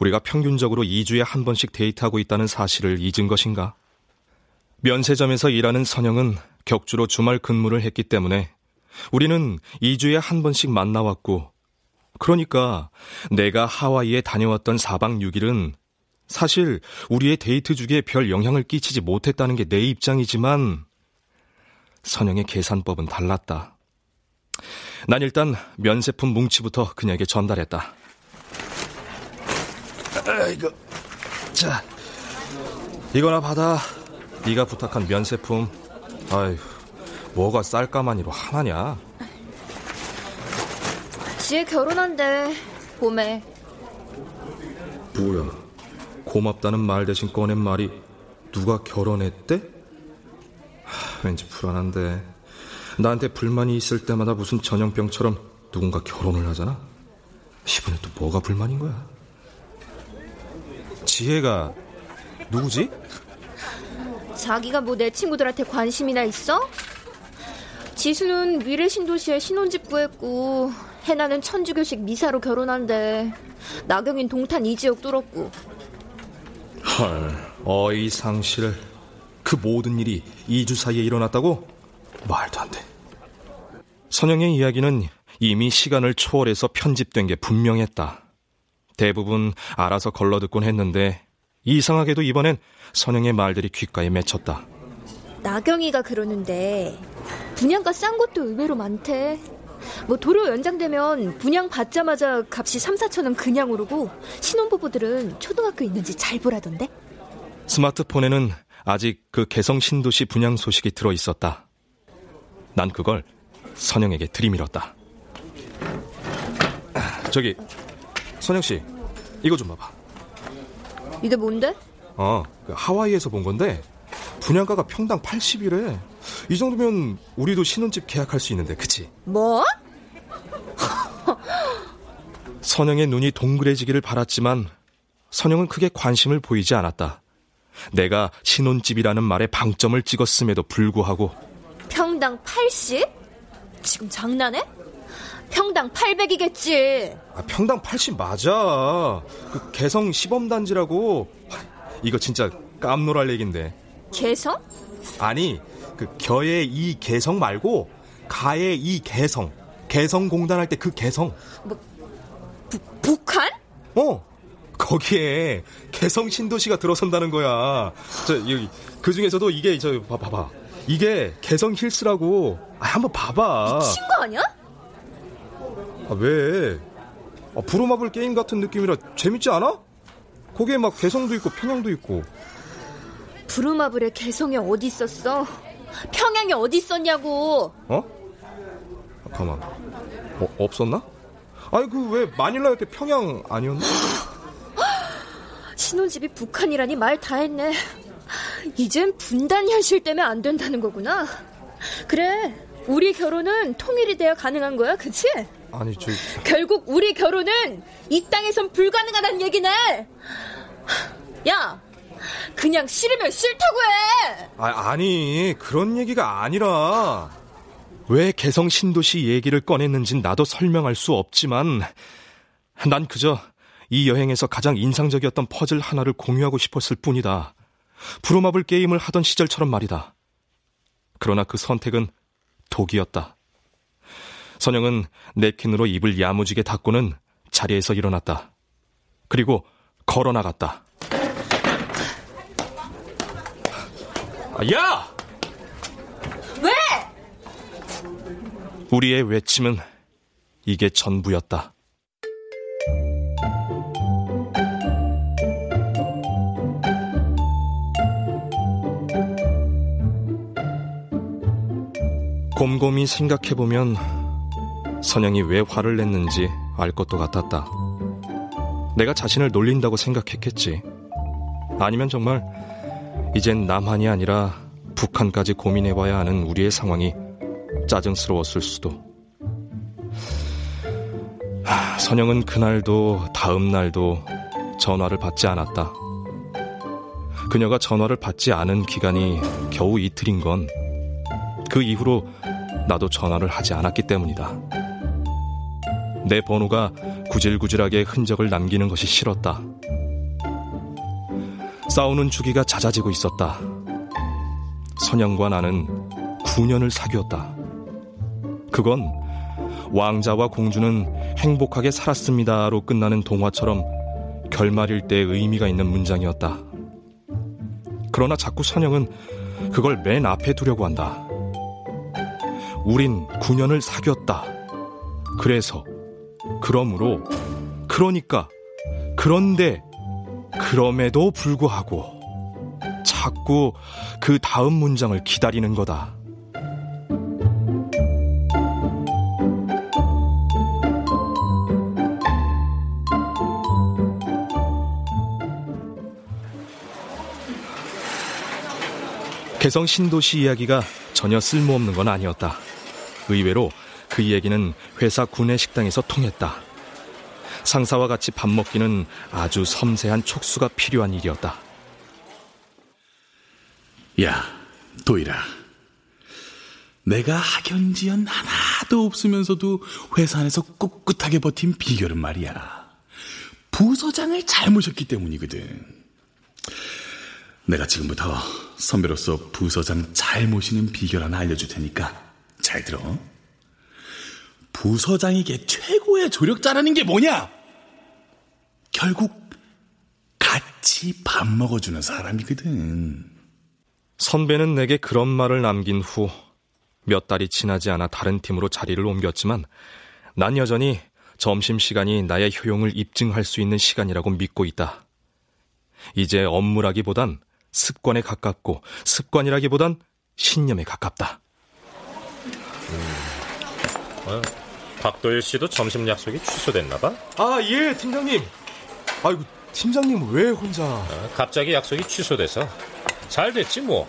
우리가 0.00 0.18
평균적으로 0.18 0.82
2주에 0.82 1.24
한 1.24 1.44
번씩 1.44 1.70
데이트하고 1.70 2.18
있다는 2.18 2.48
사실을 2.48 2.98
잊은 3.00 3.28
것인가? 3.28 3.74
면세점에서 4.78 5.50
일하는 5.50 5.84
선영은 5.84 6.34
격주로 6.64 7.06
주말 7.06 7.38
근무를 7.38 7.82
했기 7.82 8.02
때문에 8.02 8.50
우리는 9.12 9.60
2주에 9.80 10.20
한 10.20 10.42
번씩 10.42 10.70
만나왔고, 10.70 11.52
그러니까 12.20 12.90
내가 13.32 13.66
하와이에 13.66 14.20
다녀왔던 14.20 14.76
4박 14.76 15.20
6일은 15.20 15.72
사실 16.28 16.80
우리의 17.08 17.38
데이트 17.38 17.74
주기에 17.74 18.02
별 18.02 18.30
영향을 18.30 18.62
끼치지 18.62 19.00
못했다는 19.00 19.56
게 19.56 19.64
내 19.64 19.80
입장이지만 19.80 20.84
선영의 22.04 22.44
계산법은 22.44 23.06
달랐다. 23.06 23.76
난 25.08 25.22
일단 25.22 25.56
면세품 25.76 26.28
뭉치부터 26.28 26.92
그녀에게 26.94 27.24
전달했다. 27.24 27.94
이거 30.52 30.72
자 31.52 31.82
이거나 33.14 33.40
받아. 33.40 33.78
네가 34.46 34.66
부탁한 34.66 35.08
면세품. 35.08 35.68
아휴 36.30 36.56
뭐가 37.34 37.62
쌀까마니로 37.62 38.30
하나냐? 38.30 38.98
지혜 41.50 41.64
결혼한대 41.64 42.54
봄에 43.00 43.42
뭐야? 45.16 45.50
고맙다는 46.24 46.78
말 46.78 47.06
대신 47.06 47.32
꺼낸 47.32 47.58
말이 47.58 47.90
누가 48.52 48.78
결혼했대? 48.84 49.60
하, 50.84 51.26
왠지 51.26 51.48
불안한데 51.48 52.24
나한테 53.00 53.26
불만이 53.26 53.76
있을 53.76 54.06
때마다 54.06 54.34
무슨 54.34 54.62
전염병처럼 54.62 55.40
누군가 55.72 56.00
결혼을 56.04 56.46
하잖아. 56.46 56.78
이번에 57.66 57.98
또 58.00 58.10
뭐가 58.20 58.38
불만인 58.38 58.78
거야? 58.78 59.04
지혜가 61.04 61.74
누구지? 62.52 62.88
자기가 64.36 64.82
뭐 64.82 64.94
내 64.94 65.10
친구들한테 65.10 65.64
관심이나 65.64 66.22
있어? 66.22 66.60
지수는 67.96 68.60
미래 68.60 68.86
신도시에 68.88 69.40
신혼집 69.40 69.88
구했고 69.88 70.89
해나는 71.04 71.40
천주교식 71.40 72.00
미사로 72.00 72.40
결혼한대 72.40 73.32
나경인 73.86 74.28
동탄 74.28 74.66
이 74.66 74.76
지역 74.76 75.00
뚫었고 75.00 75.50
헐, 76.98 77.36
어이상실. 77.64 78.74
그 79.42 79.56
모든 79.56 79.98
일이 79.98 80.22
2주 80.48 80.74
사이에 80.74 81.02
일어났다고? 81.02 81.66
말도 82.28 82.60
안 82.60 82.70
돼. 82.70 82.80
선영의 84.10 84.54
이야기는 84.54 85.02
이미 85.40 85.70
시간을 85.70 86.14
초월해서 86.14 86.68
편집된 86.72 87.26
게 87.26 87.36
분명했다. 87.36 88.22
대부분 88.96 89.52
알아서 89.76 90.10
걸러듣곤 90.10 90.62
했는데 90.62 91.22
이상하게도 91.64 92.22
이번엔 92.22 92.58
선영의 92.92 93.32
말들이 93.32 93.68
귓가에 93.70 94.10
맺혔다. 94.10 94.66
나경이가 95.42 96.02
그러는데 96.02 96.98
분양가 97.56 97.92
싼 97.92 98.18
것도 98.18 98.44
의외로 98.44 98.76
많대 98.76 99.38
뭐 100.06 100.16
도로 100.16 100.46
연장되면 100.48 101.38
분양 101.38 101.68
받자마자 101.68 102.42
값이 102.50 102.78
3, 102.78 102.96
4천 102.96 103.24
원 103.24 103.34
그냥 103.34 103.70
오르고 103.70 104.10
신혼부부들은 104.40 105.40
초등학교 105.40 105.84
있는지 105.84 106.14
잘 106.14 106.38
보라던데 106.38 106.88
스마트폰에는 107.66 108.50
아직 108.84 109.22
그 109.30 109.46
개성 109.46 109.78
신도시 109.80 110.24
분양 110.24 110.56
소식이 110.56 110.92
들어 110.92 111.12
있었다. 111.12 111.68
난 112.74 112.88
그걸 112.90 113.22
선영에게 113.74 114.26
들이밀었다. 114.28 114.94
저기 117.30 117.54
선영 118.40 118.62
씨, 118.62 118.82
이거 119.42 119.56
좀 119.56 119.68
봐봐. 119.68 119.90
이게 121.22 121.36
뭔데? 121.36 121.74
어, 122.16 122.42
그 122.66 122.72
하와이에서 122.76 123.30
본 123.30 123.42
건데 123.44 123.80
분양가가 124.40 124.86
평당 124.86 125.20
80이래. 125.20 125.98
이 126.48 126.58
정도면 126.58 127.18
우리도 127.36 127.64
신혼집 127.64 128.06
계약할 128.06 128.40
수 128.40 128.52
있는데, 128.52 128.74
그치? 128.74 129.08
뭐? 129.24 129.64
선영의 132.60 133.06
눈이 133.06 133.32
동그래지기를 133.32 134.00
바랐지만 134.00 134.68
선영은 135.30 135.68
크게 135.68 135.90
관심을 135.92 136.40
보이지 136.40 136.74
않았다. 136.74 137.22
내가 137.92 138.30
신혼집이라는 138.42 139.22
말에 139.22 139.46
방점을 139.46 140.00
찍었음에도 140.02 140.62
불구하고 140.64 141.30
평당 141.88 142.38
80? 142.44 143.08
지금 143.82 144.08
장난해? 144.08 144.62
평당 145.50 145.90
800이겠지. 145.90 147.18
아, 147.34 147.42
평당 147.46 147.80
80 147.82 148.16
맞아. 148.16 149.22
그 149.50 149.70
개성 149.72 150.12
시범단지라고 150.12 151.28
이거 152.02 152.18
진짜 152.18 152.50
깜놀할 152.80 153.30
얘긴데. 153.30 153.74
개성? 154.12 154.58
아니 155.18 155.60
그 155.96 156.06
겨의 156.18 156.66
이 156.66 156.98
개성 157.00 157.38
말고 157.38 157.88
가의 158.28 158.76
이 158.78 159.00
개성 159.00 159.50
개성 159.88 160.28
공단할 160.28 160.68
때 160.68 160.76
그 160.76 160.90
개성 160.92 161.32
북한? 163.02 163.50
어 163.94 164.24
거기에 164.78 165.62
개성 165.90 166.28
신도시가 166.30 166.76
들어선다는 166.78 167.30
거야 167.30 167.92
저 168.26 168.36
여기 168.38 168.68
그 169.02 169.12
중에서도 169.12 169.50
이게 169.50 169.78
저 169.78 170.00
봐, 170.02 170.16
봐 170.16 170.30
봐 170.30 170.48
이게 170.86 171.34
개성 171.40 171.74
힐스라고 171.76 172.58
아 172.78 172.86
한번 172.86 173.12
봐봐 173.12 173.78
미친 173.78 174.02
거 174.16 174.22
아니야? 174.24 174.40
아, 176.08 176.14
왜 176.18 176.78
아, 177.54 177.60
부로마블 177.66 178.10
게임 178.12 178.34
같은 178.34 178.60
느낌이라 178.60 178.96
재밌지 179.16 179.50
않아? 179.50 179.78
거기에 180.56 180.78
막 180.78 180.96
개성도 180.98 181.34
있고 181.34 181.50
평양도 181.50 181.90
있고 181.90 182.22
부루마블의 183.54 184.12
개성이 184.12 184.56
어디 184.56 184.86
있었어? 184.86 185.44
평양이 186.12 186.52
어디 186.52 186.76
있었냐고. 186.78 187.72
어? 187.88 188.04
아, 189.24 189.28
가만. 189.32 189.60
어, 190.38 190.48
없었나? 190.58 191.02
아니 191.72 191.88
그 191.90 192.10
왜 192.10 192.26
마닐라 192.38 192.70
옆에 192.70 192.84
평양 192.86 193.42
아니었나? 193.48 193.80
신혼집이 195.74 196.28
북한이라니 196.28 196.94
말 196.94 197.18
다 197.18 197.36
했네. 197.36 197.72
이젠 198.76 199.16
분단 199.18 199.68
현실 199.68 200.02
때문에 200.02 200.22
안 200.22 200.42
된다는 200.42 200.80
거구나. 200.80 201.26
그래, 202.06 202.54
우리 202.86 203.12
결혼은 203.12 203.74
통일이 203.74 204.16
돼야 204.16 204.34
가능한 204.34 204.76
거야, 204.76 204.94
그치? 204.96 205.26
아니 205.72 205.96
저 205.96 206.10
결국 206.44 206.84
우리 206.86 207.14
결혼은 207.14 207.82
이 208.10 208.24
땅에선 208.30 208.70
불가능하다는 208.72 209.40
얘기네. 209.42 210.06
야, 211.48 211.80
그냥 212.54 212.86
싫으면 212.86 213.30
싫다고 213.30 213.76
해. 213.82 214.48
아, 214.58 214.90
아니 214.90 215.54
그런 215.58 215.96
얘기가 215.98 216.42
아니라 216.42 217.30
왜 218.08 218.32
개성 218.32 218.68
신도시 218.68 219.26
얘기를 219.28 219.60
꺼냈는진 219.60 220.20
나도 220.20 220.44
설명할 220.44 220.94
수 220.94 221.14
없지만 221.14 221.82
난 222.86 223.06
그저 223.06 223.40
이 223.88 224.08
여행에서 224.08 224.46
가장 224.46 224.76
인상적이었던 224.76 225.46
퍼즐 225.46 225.80
하나를 225.80 226.12
공유하고 226.12 226.58
싶었을 226.58 226.96
뿐이다. 226.96 227.54
브로마블 228.22 228.62
게임을 228.62 228.98
하던 228.98 229.22
시절처럼 229.22 229.68
말이다. 229.70 230.14
그러나 231.18 231.44
그 231.44 231.56
선택은 231.56 232.08
독이었다. 232.70 233.36
선영은 234.58 235.04
냅킨으로 235.34 235.86
입을 235.86 236.20
야무지게 236.20 236.62
닦고는 236.62 237.14
자리에서 237.50 237.94
일어났다. 237.94 238.52
그리고 239.28 239.64
걸어 240.06 240.32
나갔다. 240.32 240.84
야! 244.68 245.06
왜? 246.62 246.70
우리의 248.90 249.22
외침은 249.22 249.78
이게 250.66 250.90
전부였다. 250.90 251.72
곰곰이 262.54 263.06
생각해보면 263.06 263.96
선영이 265.02 265.40
왜 265.42 265.60
화를 265.60 265.96
냈는지 265.96 266.50
알 266.76 266.92
것도 266.92 267.16
같았다. 267.16 267.66
내가 268.98 269.14
자신을 269.14 269.48
놀린다고 269.52 269.96
생각했겠지. 269.96 270.82
아니면 271.78 272.10
정말 272.10 272.59
이젠 273.34 273.66
남한이 273.66 274.08
아니라 274.08 274.54
북한까지 274.94 275.54
고민해봐야 275.54 276.18
하는 276.18 276.44
우리의 276.44 276.70
상황이 276.70 277.14
짜증스러웠을 277.88 278.60
수도. 278.60 279.02
하, 281.64 281.98
선영은 281.98 282.44
그날도 282.44 283.26
다음 283.34 283.70
날도 283.70 284.24
전화를 284.80 285.18
받지 285.18 285.46
않았다. 285.46 285.92
그녀가 287.50 287.78
전화를 287.78 288.16
받지 288.16 288.52
않은 288.52 288.86
기간이 288.86 289.38
겨우 289.70 289.98
이틀인 289.98 290.40
건 290.40 290.66
그 291.70 291.82
이후로 291.82 292.26
나도 292.88 293.08
전화를 293.08 293.48
하지 293.48 293.72
않았기 293.72 294.02
때문이다. 294.02 294.60
내 296.28 296.40
번호가 296.42 296.92
구질구질하게 297.30 298.02
흔적을 298.02 298.50
남기는 298.50 298.88
것이 298.88 299.06
싫었다. 299.06 299.62
싸우는 301.90 302.30
주기가 302.30 302.62
잦아지고 302.62 303.10
있었다. 303.10 303.58
선영과 305.04 305.48
나는 305.48 305.88
9년을 306.44 306.88
사귀었다. 306.88 307.52
그건 308.70 309.10
왕자와 309.90 310.48
공주는 310.48 311.12
행복하게 311.38 311.90
살았습니다로 311.90 312.82
끝나는 312.82 313.22
동화처럼 313.22 313.82
결말일 314.50 315.08
때 315.08 315.16
의미가 315.16 315.66
있는 315.66 315.86
문장이었다. 315.86 316.58
그러나 318.12 318.36
자꾸 318.36 318.62
선영은 318.62 319.08
그걸 319.72 320.00
맨 320.04 320.26
앞에 320.26 320.52
두려고 320.52 320.84
한다. 320.84 321.26
우린 322.84 323.26
9년을 323.26 323.80
사귀었다. 323.80 324.44
그래서, 325.40 325.84
그러므로, 326.62 327.24
그러니까, 327.88 328.48
그런데, 329.16 329.82
그럼에도 330.58 331.30
불구하고, 331.30 332.20
자꾸 333.04 333.72
그 334.20 334.38
다음 334.40 334.74
문장을 334.74 335.22
기다리는 335.24 335.74
거다. 335.74 336.14
개성 349.58 349.84
신도시 349.84 350.40
이야기가 350.40 350.82
전혀 351.12 351.38
쓸모없는 351.38 351.92
건 351.92 352.08
아니었다. 352.08 352.56
의외로 353.28 353.70
그 354.08 354.24
얘기는 354.24 354.72
회사 355.02 355.26
구내 355.26 355.58
식당에서 355.58 356.02
통했다. 356.08 356.54
상사와 357.64 358.08
같이 358.08 358.30
밥 358.30 358.48
먹기는 358.48 359.06
아주 359.30 359.64
섬세한 359.64 360.24
촉수가 360.24 360.68
필요한 360.76 361.14
일이었다. 361.14 361.58
야, 364.22 364.44
도일아. 365.04 365.34
내가 367.04 367.36
학연지연 367.36 368.26
하나도 368.26 369.06
없으면서도 369.06 369.82
회사 370.18 370.40
안에서 370.40 370.62
꿋꿋하게 370.62 371.38
버틴 371.38 371.74
비결은 371.76 372.18
말이야. 372.18 372.88
부서장을 373.70 374.44
잘 374.46 374.70
모셨기 374.70 375.06
때문이거든. 375.06 375.86
내가 377.66 377.86
지금부터 377.86 378.36
선배로서 378.76 379.50
부서장 379.52 380.12
잘 380.12 380.46
모시는 380.48 380.92
비결 380.92 381.22
하나 381.22 381.38
알려줄 381.38 381.68
테니까 381.68 382.32
잘 382.60 382.84
들어. 382.84 383.18
부서장에게 384.80 385.66
최고의 385.66 386.30
조력자라는 386.30 386.94
게 386.94 387.04
뭐냐? 387.04 387.50
결국 388.92 389.32
같이 390.38 391.22
밥 391.22 391.46
먹어주는 391.46 392.00
사람이거든. 392.00 393.30
선배는 394.18 394.74
내게 394.74 394.96
그런 394.96 395.28
말을 395.28 395.62
남긴 395.62 396.00
후 396.00 396.30
몇 397.04 397.26
달이 397.26 397.48
지나지 397.48 397.90
않아 397.90 398.06
다른 398.08 398.40
팀으로 398.40 398.68
자리를 398.68 399.04
옮겼지만 399.04 399.64
난 400.34 400.56
여전히 400.56 401.00
점심시간이 401.38 402.22
나의 402.24 402.52
효용을 402.52 402.96
입증할 402.96 403.44
수 403.44 403.60
있는 403.60 403.78
시간이라고 403.78 404.30
믿고 404.30 404.64
있다. 404.64 405.06
이제 406.14 406.44
업무라기보단 406.44 407.40
습관에 407.72 408.20
가깝고 408.20 408.82
습관이라기보단 409.04 409.98
신념에 410.36 410.84
가깝다. 410.84 411.40
어, 414.26 414.59
박도일 415.00 415.42
씨도 415.42 415.68
점심 415.68 416.06
약속이 416.06 416.42
취소됐나 416.42 416.98
봐? 416.98 417.12
아, 417.38 417.58
예, 417.62 417.94
팀장님. 417.96 418.42
아이고, 419.22 419.42
팀장님 419.72 420.32
왜 420.32 420.50
혼자? 420.50 420.82
어, 420.84 421.30
갑자기 421.34 421.72
약속이 421.72 422.04
취소돼서 422.04 422.68
잘 423.28 423.52
됐지 423.52 423.80
뭐. 423.80 424.08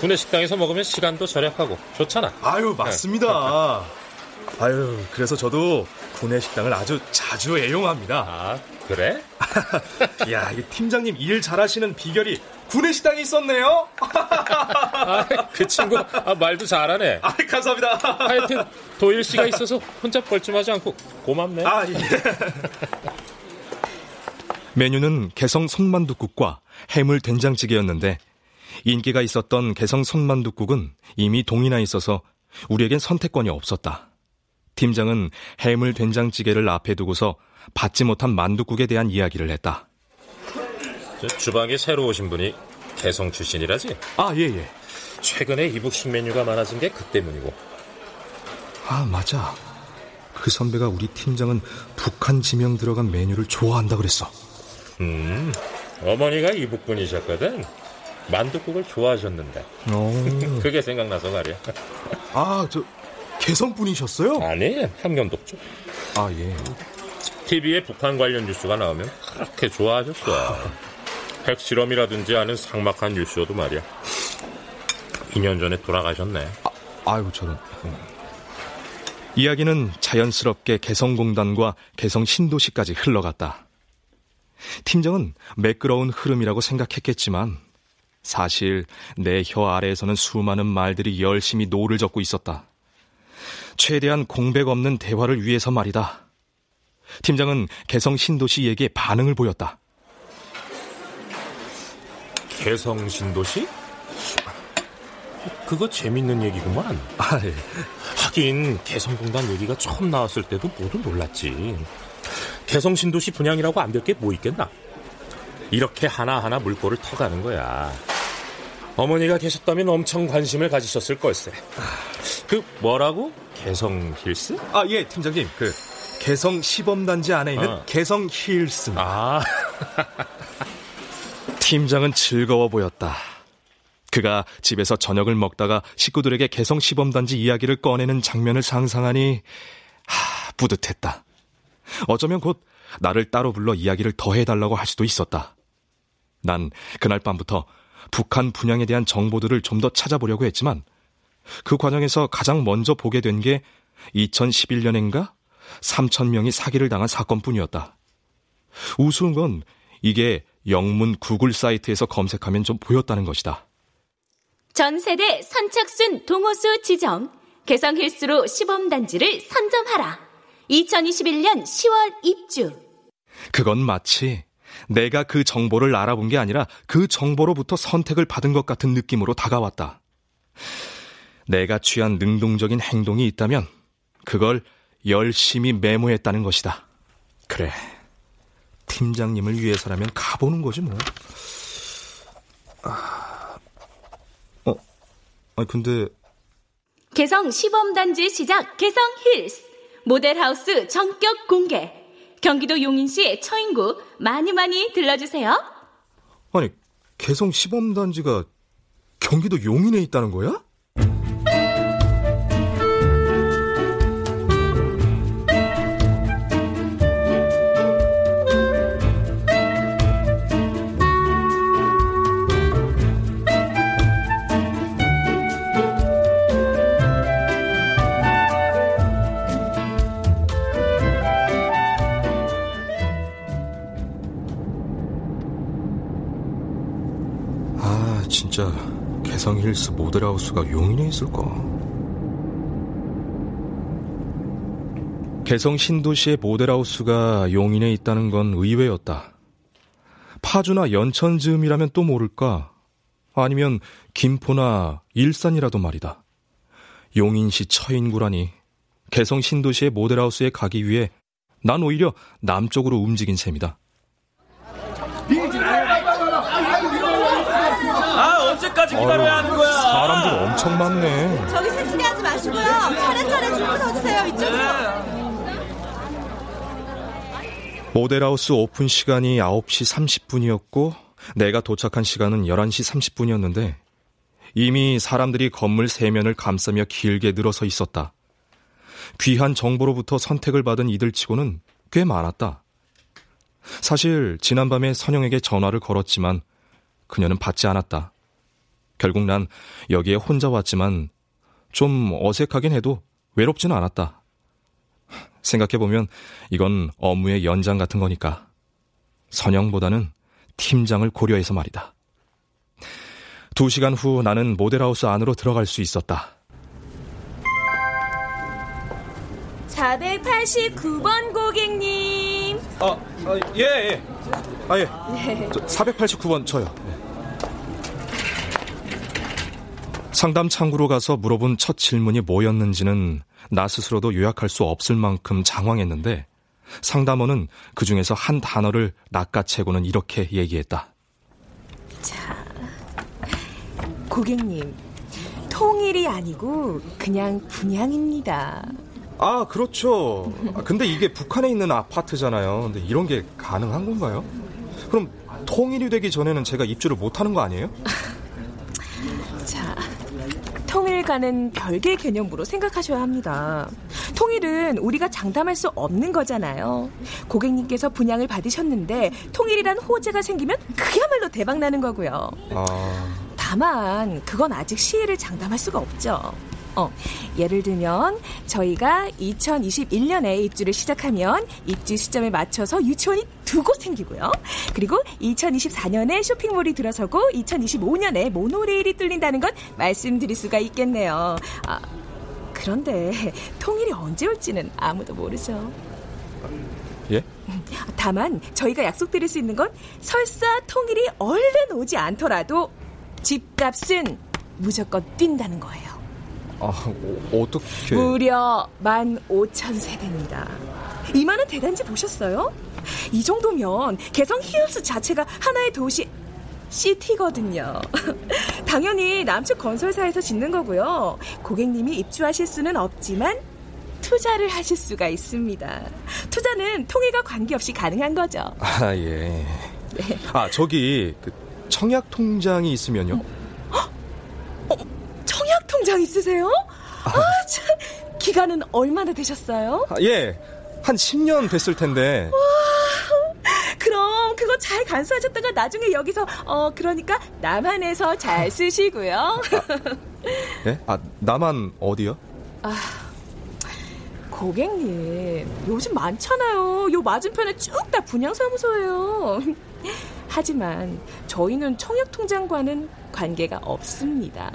구내 0.00 0.16
식당에서 0.16 0.56
먹으면 0.56 0.84
시간도 0.84 1.26
절약하고 1.26 1.78
좋잖아. 1.96 2.32
아유, 2.42 2.74
맞습니다. 2.76 3.84
아유, 4.60 4.98
그래서 5.12 5.36
저도 5.36 5.86
구내 6.14 6.40
식당을 6.40 6.72
아주 6.74 6.98
자주 7.10 7.58
애용합니다. 7.58 8.24
아, 8.26 8.58
그래? 8.88 9.22
야, 10.32 10.50
이 10.50 10.62
팀장님 10.62 11.16
일 11.18 11.40
잘하시는 11.40 11.94
비결이 11.94 12.40
구내 12.68 12.92
식당에 12.92 13.22
있었네요. 13.22 13.88
아, 14.00 15.26
그 15.52 15.66
친구 15.66 15.96
아, 15.98 16.34
말도 16.34 16.66
잘하네. 16.66 17.20
아, 17.22 17.34
감사합니다. 17.34 17.96
하여튼 18.18 18.64
도일 18.98 19.24
씨가 19.24 19.46
있어서 19.46 19.78
혼자 20.02 20.20
뻘쭘하지 20.20 20.72
않고 20.72 20.94
고맙네. 21.24 21.64
아, 21.64 21.86
예. 21.88 21.94
메뉴는 24.74 25.30
개성 25.34 25.66
손만둣국과 25.66 26.60
해물 26.90 27.20
된장찌개였는데 27.20 28.18
인기가 28.84 29.22
있었던 29.22 29.74
개성 29.74 30.04
손만둣국은 30.04 30.92
이미 31.16 31.42
동이나 31.42 31.78
있어서 31.80 32.22
우리에겐 32.68 32.98
선택권이 32.98 33.48
없었다. 33.48 34.08
팀장은 34.76 35.30
해물 35.60 35.94
된장찌개를 35.94 36.68
앞에 36.68 36.94
두고서 36.94 37.36
받지 37.74 38.04
못한 38.04 38.34
만둣국에 38.34 38.86
대한 38.86 39.10
이야기를 39.10 39.50
했다. 39.50 39.87
주방에 41.38 41.76
새로 41.76 42.06
오신 42.06 42.30
분이 42.30 42.54
개성 42.96 43.32
출신이라지? 43.32 43.96
아, 44.16 44.32
예, 44.36 44.42
예. 44.42 44.68
최근에 45.20 45.66
이북식 45.66 46.10
메뉴가 46.10 46.44
많아진 46.44 46.78
게 46.78 46.88
그 46.90 47.04
때문이고. 47.04 47.52
아, 48.88 49.04
맞아. 49.10 49.54
그 50.34 50.50
선배가 50.50 50.88
우리 50.88 51.08
팀장은 51.08 51.60
북한 51.96 52.40
지명 52.40 52.76
들어간 52.78 53.10
메뉴를 53.10 53.46
좋아한다 53.46 53.96
그랬어. 53.96 54.30
음, 55.00 55.52
어머니가 56.02 56.50
이북분이셨거든. 56.50 57.64
만둣국을 58.28 58.84
좋아하셨는데. 58.84 59.64
오. 59.92 60.12
그게 60.62 60.80
생각나서 60.82 61.30
말이야. 61.30 61.56
아, 62.34 62.66
저 62.70 62.82
개성 63.40 63.74
분이셨어요? 63.74 64.38
아니, 64.42 64.86
함경독 65.02 65.46
쪽. 65.46 65.58
아, 66.16 66.30
예. 66.32 66.54
TV에 67.46 67.82
북한 67.82 68.18
관련 68.18 68.46
뉴스가 68.46 68.76
나오면 68.76 69.10
그렇게 69.34 69.68
좋아하셨어. 69.68 70.56
핵실험이라든지 71.48 72.34
하는 72.34 72.56
삭막한 72.56 73.14
뉴스여도 73.14 73.54
말이야. 73.54 73.80
2년 75.32 75.58
전에 75.58 75.80
돌아가셨네. 75.80 76.48
아, 76.64 77.12
아유, 77.12 77.28
저런. 77.32 77.58
이야기는 79.36 79.92
자연스럽게 80.00 80.78
개성공단과 80.78 81.74
개성신도시까지 81.96 82.92
흘러갔다. 82.94 83.66
팀장은 84.84 85.34
매끄러운 85.56 86.10
흐름이라고 86.10 86.60
생각했겠지만 86.60 87.58
사실 88.22 88.84
내 89.16 89.42
혀 89.46 89.68
아래에서는 89.68 90.16
수많은 90.16 90.66
말들이 90.66 91.22
열심히 91.22 91.66
노를 91.66 91.96
젓고 91.98 92.20
있었다. 92.20 92.64
최대한 93.76 94.26
공백 94.26 94.66
없는 94.66 94.98
대화를 94.98 95.44
위해서 95.44 95.70
말이다. 95.70 96.26
팀장은 97.22 97.68
개성 97.86 98.16
신도시에게 98.16 98.88
반응을 98.88 99.34
보였다. 99.36 99.78
개성 102.58 103.08
신도시? 103.08 103.66
그거 105.66 105.88
재밌는 105.88 106.42
얘기구만. 106.42 106.98
아, 107.18 107.38
예. 107.44 107.52
하긴 108.24 108.78
개성공단 108.84 109.48
얘기가 109.50 109.76
처음 109.76 110.10
나왔을 110.10 110.42
때도 110.42 110.70
모두 110.78 110.98
놀랐지. 110.98 111.76
개성 112.66 112.94
신도시 112.94 113.30
분양이라고 113.32 113.80
안 113.80 113.92
될 113.92 114.02
게 114.02 114.14
뭐 114.18 114.32
있겠나? 114.32 114.68
이렇게 115.70 116.06
하나하나 116.06 116.58
물꼬를 116.58 116.96
터가는 116.98 117.42
거야. 117.42 117.92
어머니가 118.96 119.38
계셨다면 119.38 119.88
엄청 119.88 120.26
관심을 120.26 120.68
가지셨을 120.70 121.18
걸세. 121.18 121.52
그 122.48 122.62
뭐라고? 122.80 123.30
개성 123.54 124.14
힐스? 124.24 124.56
아, 124.72 124.84
예, 124.88 125.06
팀장님. 125.06 125.48
그 125.58 125.72
개성 126.18 126.60
시범단지 126.62 127.32
안에 127.32 127.54
있는 127.54 127.68
어. 127.68 127.82
개성 127.86 128.26
힐스입니다. 128.30 129.02
아, 129.04 129.40
팀장은 131.68 132.14
즐거워 132.14 132.68
보였다. 132.68 133.14
그가 134.10 134.46
집에서 134.62 134.96
저녁을 134.96 135.34
먹다가 135.34 135.82
식구들에게 135.96 136.46
개성 136.46 136.80
시범단지 136.80 137.38
이야기를 137.38 137.76
꺼내는 137.82 138.22
장면을 138.22 138.62
상상하니 138.62 139.42
하, 140.06 140.52
뿌듯했다. 140.52 141.24
어쩌면 142.06 142.40
곧 142.40 142.64
나를 143.00 143.30
따로 143.30 143.52
불러 143.52 143.74
이야기를 143.74 144.12
더 144.16 144.32
해달라고 144.32 144.76
할 144.76 144.86
수도 144.86 145.04
있었다. 145.04 145.56
난 146.42 146.70
그날 147.00 147.18
밤부터 147.18 147.66
북한 148.10 148.50
분양에 148.50 148.86
대한 148.86 149.04
정보들을 149.04 149.60
좀 149.60 149.82
더 149.82 149.90
찾아보려고 149.90 150.46
했지만 150.46 150.82
그 151.64 151.76
과정에서 151.76 152.28
가장 152.28 152.64
먼저 152.64 152.94
보게 152.94 153.20
된 153.20 153.42
게 153.42 153.60
2011년인가 154.14 155.32
3천 155.82 156.30
명이 156.30 156.50
사기를 156.50 156.88
당한 156.88 157.08
사건뿐이었다. 157.08 157.94
우스운 158.96 159.34
건 159.34 159.62
이게 160.00 160.44
영문 160.68 161.16
구글 161.16 161.52
사이트에서 161.52 162.06
검색하면 162.06 162.64
좀 162.64 162.78
보였다는 162.78 163.24
것이다. 163.24 163.66
전 164.72 164.98
세대 165.00 165.42
선착순 165.42 166.26
동호수 166.26 166.82
지정. 166.82 167.32
개성 167.66 167.96
힐스로 167.96 168.46
시범단지를 168.46 169.40
선점하라. 169.40 170.18
2021년 170.70 171.64
10월 171.64 172.14
입주. 172.22 172.72
그건 173.52 173.78
마치 173.78 174.44
내가 174.88 175.22
그 175.22 175.44
정보를 175.44 175.94
알아본 175.94 176.28
게 176.28 176.38
아니라 176.38 176.66
그 176.86 177.08
정보로부터 177.08 177.76
선택을 177.76 178.24
받은 178.24 178.52
것 178.52 178.66
같은 178.66 178.94
느낌으로 178.94 179.34
다가왔다. 179.34 180.00
내가 181.46 181.78
취한 181.78 182.18
능동적인 182.18 182.80
행동이 182.80 183.26
있다면 183.26 183.66
그걸 184.24 184.62
열심히 185.06 185.72
메모했다는 185.72 186.42
것이다. 186.42 186.86
그래. 187.46 187.72
팀장님을 188.88 189.60
위해서라면 189.62 190.10
가보는 190.14 190.62
거지 190.62 190.80
뭐. 190.80 190.96
아, 192.82 193.58
어, 194.64 194.74
아 195.56 195.64
근데 195.64 196.08
개성 197.14 197.50
시범단지 197.50 198.30
시작 198.30 198.76
개성 198.76 199.02
힐스 199.24 199.62
모델하우스 200.04 200.88
전격 200.88 201.46
공개 201.48 201.92
경기도 202.40 202.80
용인시 202.80 203.40
처인구 203.40 204.00
많이 204.18 204.52
많이 204.52 204.92
들러주세요. 204.92 205.56
아니 206.52 206.70
개성 207.18 207.50
시범단지가 207.50 208.44
경기도 209.20 209.62
용인에 209.62 209.98
있다는 209.98 210.30
거야? 210.30 210.62
진짜 238.58 238.72
개성 239.22 239.56
힐스 239.60 239.92
모델하우스가 239.92 240.68
용인에 240.68 241.06
있을까? 241.06 241.42
개성 245.44 245.76
신도시의 245.76 246.38
모델하우스가 246.38 247.52
용인에 247.52 247.92
있다는 247.92 248.30
건 248.30 248.54
의외였다. 248.54 249.32
파주나 250.42 250.90
연천 250.90 251.38
즈음이라면 251.38 251.90
또 251.92 252.02
모를까? 252.02 252.72
아니면 253.32 253.78
김포나 254.12 255.02
일산이라도 255.14 255.78
말이다. 255.78 256.24
용인시 257.16 257.66
처인구라니 257.66 258.50
개성 259.12 259.40
신도시의 259.40 259.92
모델하우스에 259.92 260.50
가기 260.50 260.88
위해 260.88 261.10
난 261.62 261.84
오히려 261.84 262.12
남쪽으로 262.40 262.96
움직인 262.96 263.36
셈이다. 263.36 263.78
아 268.88 268.96
언제까지 268.96 268.96
기다려야 268.96 269.36
하는 269.38 269.56
거야? 269.56 269.72
사람들 269.72 270.38
엄청 270.44 270.78
많네. 270.78 271.48
저기 271.48 271.70
세치게 271.70 272.02
하지 272.02 272.22
마시고요. 272.22 272.62
차례차례 272.62 273.54
줄을 273.54 273.78
서주세요. 273.78 274.26
이쪽으로. 274.26 275.18
모델하우스 277.92 278.52
오픈 278.52 278.86
시간이 278.86 279.38
9시 279.38 279.94
30분이었고 280.28 280.94
내가 281.34 281.60
도착한 281.60 282.04
시간은 282.04 282.44
11시 282.44 283.14
30분이었는데 283.14 283.74
이미 284.54 284.98
사람들이 284.98 285.50
건물 285.50 285.88
세면을 285.88 286.34
감싸며 286.34 286.84
길게 286.88 287.32
늘어서 287.32 287.64
있었다. 287.64 288.12
귀한 289.20 289.54
정보로부터 289.54 290.18
선택을 290.18 290.62
받은 290.62 290.90
이들 290.90 291.12
치고는 291.12 291.60
꽤 291.90 292.04
많았다. 292.04 292.62
사실 293.80 294.38
지난밤에 294.40 294.94
선영에게 294.94 295.40
전화를 295.40 295.80
걸었지만 295.80 296.40
그녀는 297.06 297.36
받지 297.38 297.66
않았다. 297.66 298.12
결국 298.98 299.24
난 299.24 299.46
여기에 299.90 300.16
혼자 300.16 300.48
왔지만 300.48 301.08
좀 301.72 302.16
어색하긴 302.20 302.72
해도 302.72 303.02
외롭지는 303.36 303.74
않았다. 303.74 304.22
생각해보면 305.42 306.08
이건 306.50 306.90
업무의 306.98 307.44
연장 307.44 307.78
같은 307.78 308.00
거니까. 308.00 308.46
선영보다는 309.30 310.10
팀장을 310.56 311.08
고려해서 311.10 311.54
말이다. 311.54 311.94
두 313.54 313.68
시간 313.68 313.94
후 313.94 314.22
나는 314.22 314.56
모델하우스 314.56 315.06
안으로 315.06 315.34
들어갈 315.34 315.66
수 315.66 315.80
있었다. 315.80 316.36
489번 319.68 321.32
고객님. 321.32 322.58
아, 322.80 322.86
아 323.26 323.40
예, 323.56 323.62
예. 323.62 324.02
아, 324.68 324.78
예. 324.78 324.84
네. 325.12 325.48
저 325.52 325.60
489번 325.66 326.44
저요. 326.44 326.64
네. 326.64 327.07
상담 330.18 330.48
창구로 330.48 330.88
가서 330.88 331.16
물어본 331.16 331.58
첫 331.58 331.76
질문이 331.76 332.22
뭐였는지는 332.22 333.22
나 333.52 333.68
스스로도 333.68 334.16
요약할 334.16 334.48
수 334.48 334.64
없을 334.64 334.96
만큼 334.96 335.44
장황했는데 335.44 336.26
상담원은 336.82 337.46
그 337.76 337.84
중에서 337.84 338.14
한 338.14 338.40
단어를 338.40 338.92
낚아채고는 339.10 339.84
이렇게 339.84 340.28
얘기했다. 340.32 340.88
자, 342.02 342.36
고객님. 344.08 344.74
통일이 345.50 346.08
아니고 346.08 346.80
그냥 346.98 347.40
분양입니다. 347.46 348.66
아, 349.18 349.46
그렇죠. 349.48 350.32
아, 350.52 350.64
근데 350.64 350.84
이게 350.84 351.12
북한에 351.12 351.48
있는 351.48 351.70
아파트잖아요. 351.70 352.62
근데 352.62 352.80
이런 352.80 353.06
게 353.06 353.24
가능한 353.36 353.86
건가요? 353.86 354.24
그럼 354.90 355.12
통일이 355.46 355.88
되기 355.88 356.10
전에는 356.10 356.42
제가 356.42 356.64
입주를 356.64 356.96
못 356.96 357.20
하는 357.20 357.34
거 357.34 357.40
아니에요? 357.40 357.70
자, 359.46 359.76
통일과는 360.98 361.52
별개의 361.52 361.96
개념으로 361.96 362.44
생각하셔야 362.44 363.00
합니다. 363.00 363.68
통일은 364.16 364.78
우리가 364.78 365.08
장담할 365.08 365.54
수 365.54 365.70
없는 365.74 366.12
거잖아요. 366.12 366.90
고객님께서 367.28 367.90
분양을 367.90 368.26
받으셨는데 368.26 369.12
통일이란 369.32 369.78
호재가 369.78 370.22
생기면 370.22 370.56
그야말로 370.76 371.28
대박 371.28 371.58
나는 371.58 371.80
거고요. 371.80 372.30
아, 372.50 373.08
다만 373.36 374.20
그건 374.24 374.52
아직 374.52 374.78
시일을 374.78 375.16
장담할 375.16 375.58
수가 375.58 375.78
없죠. 375.78 376.32
어, 376.78 376.92
예를 377.36 377.62
들면 377.64 378.18
저희가 378.46 379.08
2021년에 379.20 380.38
입주를 380.44 380.72
시작하면 380.72 381.44
입주 381.66 381.96
시점에 381.96 382.30
맞춰서 382.30 382.80
유치원이 382.82 383.24
두 383.44 383.62
곳 383.64 383.82
생기고요. 383.82 384.30
그리고 384.74 385.02
2024년에 385.20 386.22
쇼핑몰이 386.22 386.72
들어서고 386.74 387.18
2025년에 387.34 388.30
모노레일이 388.30 388.92
뚫린다는 388.94 389.40
건 389.40 389.50
말씀드릴 389.76 390.36
수가 390.36 390.58
있겠네요. 390.58 391.36
아, 391.66 391.80
그런데 392.52 393.12
통일이 393.58 393.90
언제 393.92 394.26
올지는 394.26 394.70
아무도 394.76 395.14
모르죠. 395.14 395.72
예? 397.10 397.24
다만 397.96 398.40
저희가 398.54 398.84
약속드릴 398.84 399.26
수 399.28 399.38
있는 399.38 399.56
건 399.56 399.70
설사 400.00 400.46
통일이 400.66 401.06
얼른 401.18 401.72
오지 401.72 401.96
않더라도 401.96 402.70
집값은 403.22 404.18
무조건 404.58 405.04
뛴다는 405.16 405.58
거예요. 405.58 405.87
아, 406.60 406.66
어, 406.66 407.40
어떻게. 407.42 407.94
무려 407.94 408.68
15,000세대입니다. 408.82 410.46
이만한 411.14 411.46
대단지 411.46 411.82
보셨어요? 411.84 412.52
이 413.12 413.22
정도면 413.22 413.96
개성 414.12 414.40
히어스 414.42 414.82
자체가 414.82 415.26
하나의 415.40 415.72
도시 415.72 416.08
시티거든요. 416.70 417.80
당연히 418.66 419.24
남측 419.24 419.58
건설사에서 419.58 420.20
짓는 420.20 420.50
거고요. 420.50 421.18
고객님이 421.42 421.96
입주하실 421.96 422.46
수는 422.46 422.76
없지만 422.76 423.38
투자를 424.02 424.48
하실 424.48 424.76
수가 424.76 425.08
있습니다. 425.08 425.82
투자는 426.30 426.86
통일과 426.86 427.22
관계없이 427.22 427.72
가능한 427.72 428.14
거죠. 428.14 428.40
아, 428.58 428.94
예. 428.94 429.44
아, 430.32 430.48
저기, 430.50 431.14
그, 431.22 431.32
청약 431.68 432.10
통장이 432.10 432.72
있으면요? 432.72 433.18
청약 433.18 433.37
통장 435.88 436.02
있으세요? 436.02 436.50
아, 437.04 437.12
참. 437.48 437.64
기간은 438.18 438.60
얼마나 438.72 439.10
되셨어요? 439.14 439.86
아, 439.88 439.94
예. 440.02 440.38
한 440.82 440.96
10년 440.96 441.50
됐을 441.50 441.74
텐데. 441.74 442.30
그럼 443.78 444.36
그거 444.36 444.56
잘 444.58 444.84
간수하셨다가 444.84 445.52
나중에 445.52 445.92
여기서 445.92 446.26
어 446.44 446.70
그러니까 446.74 447.18
남한에서 447.40 448.16
잘 448.16 448.50
쓰시고요. 448.50 449.40
예? 450.66 450.78
아, 450.86 450.98
나만 451.20 451.72
어디요? 451.80 452.16
아 452.62 452.74
고객님 454.30 455.48
요즘 455.68 455.94
많잖아요. 455.94 456.92
요 456.92 457.02
맞은편에 457.02 457.56
쭉 457.56 457.72
다 457.90 458.00
분양사무소예요. 458.04 459.40
하지만 460.28 461.00
저희는 461.28 461.78
청약 461.78 462.10
통장과는 462.12 462.88
관계가 463.12 463.60
없습니다. 463.62 464.52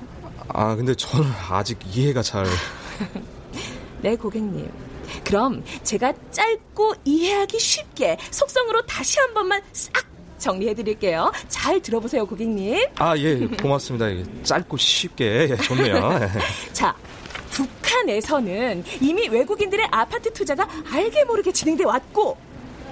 아, 0.49 0.75
근데 0.75 0.93
저는 0.95 1.29
아직 1.49 1.77
이해가 1.93 2.21
잘. 2.21 2.45
네, 4.01 4.15
고객님. 4.15 4.69
그럼 5.23 5.63
제가 5.83 6.13
짧고 6.31 6.95
이해하기 7.05 7.59
쉽게 7.59 8.17
속성으로 8.31 8.81
다시 8.85 9.19
한 9.19 9.33
번만 9.33 9.61
싹 9.71 10.05
정리해 10.37 10.73
드릴게요. 10.73 11.31
잘 11.47 11.81
들어보세요, 11.81 12.25
고객님. 12.25 12.85
아, 12.97 13.17
예, 13.17 13.47
고맙습니다. 13.47 14.11
예, 14.11 14.23
짧고 14.43 14.75
쉽게. 14.75 15.49
예, 15.49 15.55
좋네요. 15.55 16.19
자, 16.73 16.93
북한에서는 17.51 18.83
이미 18.99 19.29
외국인들의 19.29 19.87
아파트 19.91 20.33
투자가 20.33 20.67
알게 20.91 21.23
모르게 21.25 21.51
진행돼 21.53 21.85
왔고 21.85 22.37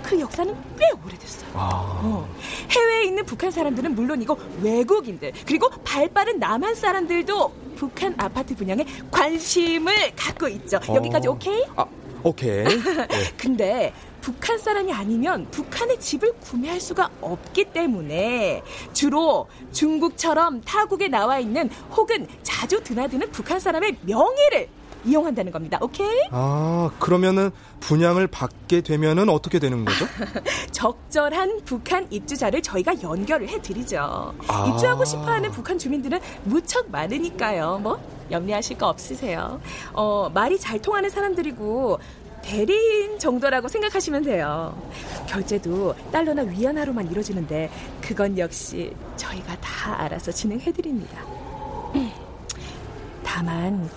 그 0.01 0.19
역사는 0.19 0.55
꽤 0.77 0.89
오래됐어요. 1.05 1.49
아. 1.53 2.01
어, 2.03 2.27
해외에 2.69 3.03
있는 3.05 3.25
북한 3.25 3.51
사람들은 3.51 3.95
물론이고 3.95 4.37
외국인들 4.61 5.31
그리고 5.45 5.69
발빠른 5.83 6.39
남한 6.39 6.75
사람들도 6.75 7.53
북한 7.75 8.13
아파트 8.17 8.55
분양에 8.55 8.85
관심을 9.09 10.15
갖고 10.15 10.47
있죠. 10.49 10.79
여기까지 10.87 11.27
어. 11.27 11.31
오케이? 11.31 11.63
아, 11.75 11.85
오케이. 12.23 12.59
예. 12.59 12.65
근데 13.37 13.93
북한 14.21 14.57
사람이 14.57 14.93
아니면 14.93 15.47
북한의 15.51 15.99
집을 15.99 16.33
구매할 16.39 16.79
수가 16.79 17.09
없기 17.21 17.65
때문에 17.65 18.61
주로 18.93 19.47
중국처럼 19.71 20.61
타국에 20.61 21.07
나와 21.07 21.39
있는 21.39 21.69
혹은 21.95 22.27
자주 22.43 22.81
드나드는 22.83 23.31
북한 23.31 23.59
사람의 23.59 23.97
명예를 24.03 24.69
이용한다는 25.03 25.51
겁니다. 25.51 25.79
오케이? 25.81 26.27
아, 26.29 26.91
그러면은 26.99 27.49
분양을 27.79 28.27
받게 28.27 28.81
되면은 28.81 29.29
어떻게 29.29 29.57
되는 29.57 29.83
거죠? 29.83 30.05
적절한 30.71 31.61
북한 31.65 32.05
입주자를 32.11 32.61
저희가 32.61 33.01
연결을 33.01 33.49
해드리죠. 33.49 34.35
아. 34.47 34.65
입주하고 34.67 35.03
싶어하는 35.03 35.49
북한 35.51 35.79
주민들은 35.79 36.19
무척 36.43 36.91
많으니까요. 36.91 37.79
뭐 37.81 37.99
염려하실 38.29 38.77
거 38.77 38.87
없으세요. 38.87 39.59
어, 39.93 40.29
말이 40.33 40.59
잘 40.59 40.79
통하는 40.79 41.09
사람들이고 41.09 41.99
대리인 42.41 43.19
정도라고 43.19 43.67
생각하시면 43.67 44.23
돼요. 44.23 44.75
결제도 45.27 45.95
달러나 46.11 46.41
위안화로만 46.43 47.09
이루어지는데 47.11 47.69
그건 48.01 48.37
역시 48.37 48.93
저희가 49.15 49.55
다 49.59 50.01
알아서 50.01 50.31
진행해드립니다. 50.31 51.23
다만 53.23 53.89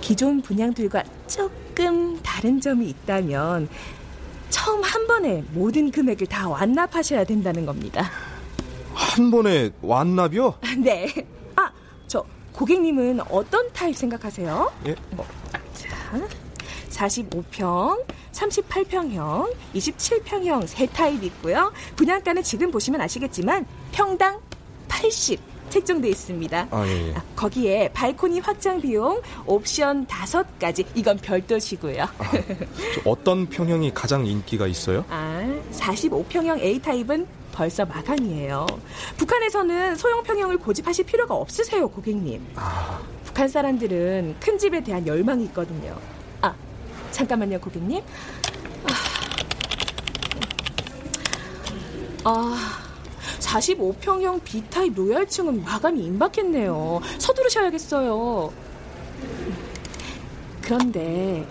기존 0.00 0.42
분양들과 0.42 1.02
조금 1.26 2.20
다른 2.22 2.60
점이 2.60 2.88
있다면 2.88 3.68
처음 4.50 4.82
한 4.82 5.06
번에 5.06 5.42
모든 5.52 5.90
금액을 5.90 6.26
다 6.26 6.48
완납하셔야 6.48 7.24
된다는 7.24 7.64
겁니다. 7.64 8.10
한 8.94 9.30
번에 9.30 9.70
완납이요? 9.80 10.54
네. 10.78 11.08
아, 11.56 11.70
저 12.06 12.24
고객님은 12.52 13.20
어떤 13.30 13.72
타입 13.72 13.96
생각하세요? 13.96 14.70
예. 14.86 14.92
어, 15.16 15.24
자, 15.72 15.88
45평, 16.92 18.04
38평형, 18.32 19.52
27평형 19.74 20.66
세 20.66 20.86
타입 20.86 21.22
있고요. 21.24 21.72
분양가는 21.96 22.42
지금 22.42 22.70
보시면 22.70 23.00
아시겠지만 23.00 23.66
평당 23.92 24.40
80 24.88 25.40
책정돼 25.70 26.10
있습니다. 26.10 26.68
아, 26.70 26.86
예, 26.86 27.08
예. 27.08 27.14
아, 27.14 27.22
거기에 27.34 27.88
발코니 27.94 28.40
확장 28.40 28.78
비용 28.78 29.22
옵션 29.46 30.06
다섯 30.06 30.46
가지 30.58 30.84
이건 30.94 31.16
별도시고요. 31.16 32.04
저 32.94 33.10
어떤 33.10 33.46
평형이 33.46 33.94
가장 33.94 34.26
인기가 34.26 34.66
있어요? 34.66 35.04
아, 35.08 35.42
45평형 35.72 36.60
A 36.60 36.78
타입은 36.78 37.26
벌써 37.52 37.86
마감이에요. 37.86 38.66
북한에서는 39.16 39.96
소형 39.96 40.22
평형을 40.22 40.58
고집하실 40.58 41.06
필요가 41.06 41.34
없으세요, 41.34 41.88
고객님. 41.88 42.46
북한 43.24 43.48
사람들은 43.48 44.36
큰 44.40 44.58
집에 44.58 44.82
대한 44.82 45.06
열망이 45.06 45.44
있거든요. 45.44 45.96
아, 46.42 46.54
잠깐만요, 47.12 47.60
고객님. 47.60 48.02
아, 52.24 52.30
아 52.30 52.78
45평형 53.40 54.42
B타입 54.44 54.94
로얄층은 54.94 55.62
마감이 55.62 56.04
임박했네요. 56.04 57.00
서두르셔야겠어요. 57.18 58.52
그런데 60.60 61.46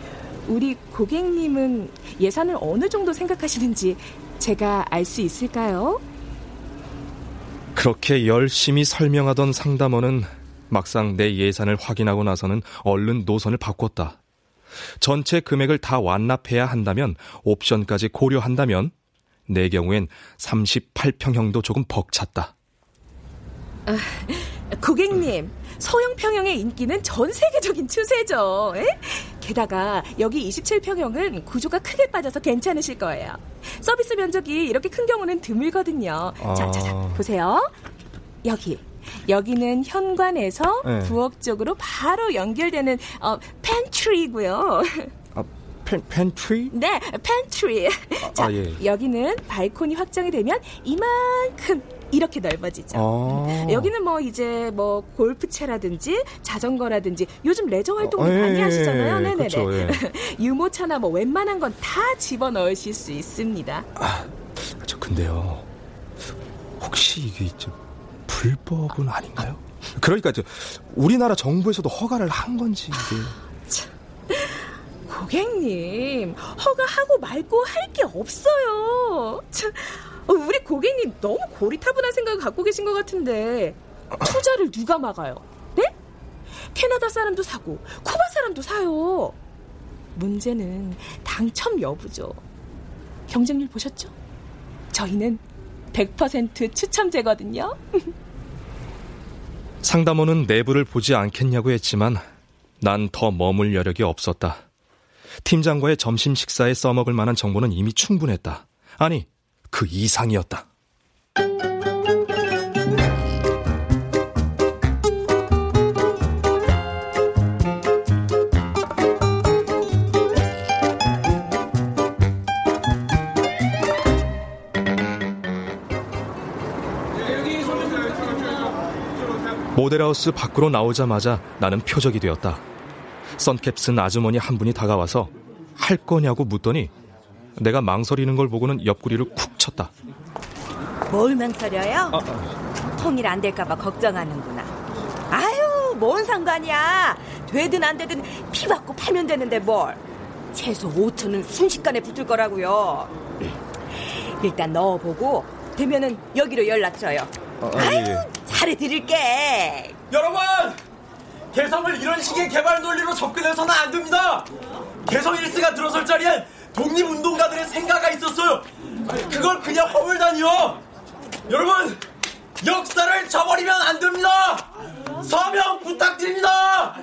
우리 0.47 0.76
고객님은 0.93 1.89
예산을 2.19 2.58
어느 2.60 2.89
정도 2.89 3.13
생각하시는지 3.13 3.95
제가 4.39 4.86
알 4.89 5.06
수 5.06 5.21
있을까요? 5.21 6.02
그렇게 7.76 8.28
열심히 8.28 8.84
설명하던 8.84 9.54
상담원은 9.54 10.24
막상 10.69 11.15
내 11.17 11.36
예산을 11.36 11.76
확인하고 11.80 12.24
나서는 12.24 12.62
얼른 12.84 13.24
노선을 13.26 13.58
바꿨다. 13.58 14.20
전체 14.99 15.39
금액을 15.39 15.79
다 15.79 15.99
완납해야 15.99 16.65
한다면 16.65 17.15
옵션까지 17.43 18.10
고려한다면 18.10 18.91
내 19.47 19.69
경우엔 19.69 20.07
38평형도 20.38 21.63
조금 21.63 21.84
벅찼다. 21.88 22.55
아, 23.86 23.97
고객님, 24.79 25.51
소형 25.79 26.15
평형의 26.15 26.60
인기는 26.60 27.03
전 27.03 27.31
세계적인 27.31 27.88
추세죠. 27.88 28.73
에? 28.75 28.86
게다가 29.41 30.03
여기 30.19 30.47
27평형은 30.47 31.43
구조가 31.45 31.79
크게 31.79 32.10
빠져서 32.12 32.39
괜찮으실 32.39 32.97
거예요. 32.97 33.34
서비스 33.81 34.13
면적이 34.13 34.67
이렇게 34.67 34.88
큰 34.88 35.05
경우는 35.05 35.41
드물거든요. 35.41 36.34
자, 36.55 36.71
자, 36.71 36.79
자, 36.79 36.91
아. 36.91 37.13
보세요. 37.17 37.71
여기. 38.45 38.79
여기는 39.29 39.83
현관에서 39.85 40.81
네. 40.85 40.99
부엌 40.99 41.41
쪽으로 41.41 41.75
바로 41.77 42.33
연결되는 42.33 42.97
어, 43.21 43.37
pantry고요. 43.62 44.82
팬, 45.83 46.01
팬트리? 46.07 46.69
네, 46.71 46.99
팬트리. 47.21 47.89
자, 48.33 48.45
아, 48.45 48.53
예. 48.53 48.71
여기는 48.85 49.35
발코니 49.47 49.95
확장이 49.95 50.31
되면 50.31 50.57
이만큼 50.85 51.81
이렇게 52.11 52.39
넓어지죠. 52.39 52.97
아. 52.97 53.67
여기는 53.69 54.01
뭐 54.03 54.21
이제 54.21 54.69
뭐 54.73 55.01
골프채라든지 55.17 56.23
자전거라든지 56.43 57.25
요즘 57.43 57.65
레저 57.67 57.93
활동 57.95 58.21
어, 58.23 58.29
예, 58.29 58.39
많이 58.39 58.57
예, 58.59 58.61
하시잖아요. 58.61 59.15
예, 59.17 59.19
네네네. 59.19 59.35
그렇죠, 59.35 59.73
예. 59.73 59.89
유모차나 60.39 60.99
뭐 60.99 61.09
웬만한 61.09 61.59
건 61.59 61.73
다 61.81 61.99
집어 62.17 62.49
넣으실 62.51 62.93
수 62.93 63.11
있습니다. 63.11 63.83
저 64.85 64.97
근데요. 64.99 65.61
혹시 66.81 67.21
이게 67.21 67.47
좀 67.57 67.73
불법은 68.32 69.10
아닌가요? 69.10 69.58
그러니까 70.00 70.32
저 70.32 70.41
우리나라 70.96 71.36
정부에서도 71.36 71.88
허가를 71.89 72.28
한 72.30 72.56
건지 72.58 72.89
이게. 72.91 73.22
고객님, 75.08 76.34
허가하고 76.34 77.17
말고 77.20 77.63
할 77.65 77.91
게 77.94 78.04
없어요. 78.04 79.41
참, 79.52 79.70
어, 80.26 80.34
우리 80.34 80.60
고객님 80.60 81.13
너무 81.19 81.38
고리타분한 81.60 82.12
생각을 82.13 82.40
갖고 82.40 82.63
계신 82.63 82.86
것 82.86 82.94
같은데 82.94 83.75
투자를 84.25 84.71
누가 84.71 84.98
막아요? 84.98 85.36
네? 85.75 85.84
캐나다 86.73 87.10
사람도 87.10 87.44
사고 87.44 87.77
쿠바 87.98 88.19
사람도 88.34 88.62
사요. 88.62 89.34
문제는 90.15 90.96
당첨 91.25 91.82
여부죠. 91.82 92.34
경쟁률 93.27 93.67
보셨죠? 93.67 94.10
저희는 94.94 95.38
100% 95.94 96.75
추첨제거든요. 96.75 97.75
상담원은 99.81 100.46
내부를 100.48 100.85
보지 100.85 101.15
않겠냐고 101.15 101.71
했지만 101.71 102.17
난 102.81 103.10
더 103.12 103.31
머물 103.31 103.75
여력이 103.75 104.04
없었다. 104.04 104.58
팀장과의 105.44 105.98
점심 105.98 106.35
식사에 106.35 106.73
써먹을 106.73 107.13
만한 107.13 107.35
정보는 107.35 107.71
이미 107.71 107.94
충분했다. 107.94 108.67
아니, 108.98 109.27
그 109.69 109.87
이상이었다. 109.89 110.67
모델하우스 129.82 130.32
밖으로 130.32 130.69
나오자마자 130.69 131.42
나는 131.58 131.79
표적이 131.79 132.19
되었다. 132.19 132.56
선캡 133.38 133.71
쓴 133.77 133.98
아주머니 133.98 134.38
한 134.38 134.60
분이 134.60 134.73
다가와서 134.73 135.27
할 135.75 135.98
거냐고 135.98 136.46
묻더니 136.46 136.92
내가 137.60 137.82
망설이는 137.82 138.36
걸 138.36 138.48
보고는 138.48 138.86
옆구리를 138.86 139.25
쿡 139.34 139.58
쳤다. 139.58 139.90
뭘 141.10 141.36
망설여요? 141.36 142.12
통일 143.00 143.25
안 143.25 143.42
될까봐 143.42 143.75
걱정하는구나. 143.75 144.63
아유, 145.32 145.96
뭔 145.98 146.23
상관이야. 146.25 147.17
되든 147.48 147.84
안 147.84 147.98
되든 147.98 148.21
피 148.52 148.67
받고 148.67 148.96
팔면 148.96 149.25
되는데 149.25 149.58
뭘. 149.58 149.96
최소 150.54 150.92
5천은 150.92 151.44
순식간에 151.44 152.02
붙을 152.02 152.27
거라고요. 152.27 153.10
일단 154.44 154.73
넣어보고 154.73 155.44
되면은 155.75 156.15
여기로 156.36 156.67
연락 156.67 157.00
줘요. 157.00 157.27
아, 157.62 157.71
아유, 157.77 158.06
예. 158.62 158.75
잘해드릴게. 158.75 159.95
여러분! 160.12 160.39
개성을 161.53 162.01
이런 162.01 162.21
식의 162.21 162.49
개발 162.49 162.81
논리로 162.81 163.13
접근해서는 163.13 163.73
안 163.73 163.91
됩니다! 163.91 164.45
개성 165.09 165.35
1스가 165.35 165.75
들어설 165.75 166.05
자리엔 166.05 166.45
독립운동가들의 166.73 167.67
생각가 167.67 168.12
있었어요! 168.12 168.62
그걸 169.31 169.59
그냥 169.62 169.87
허물다니요! 169.87 170.81
여러분! 171.49 171.97
역사를 172.65 173.29
저버리면 173.29 173.81
안 173.81 173.99
됩니다! 173.99 174.71
서명 175.23 175.79
부탁드립니다! 175.81 176.95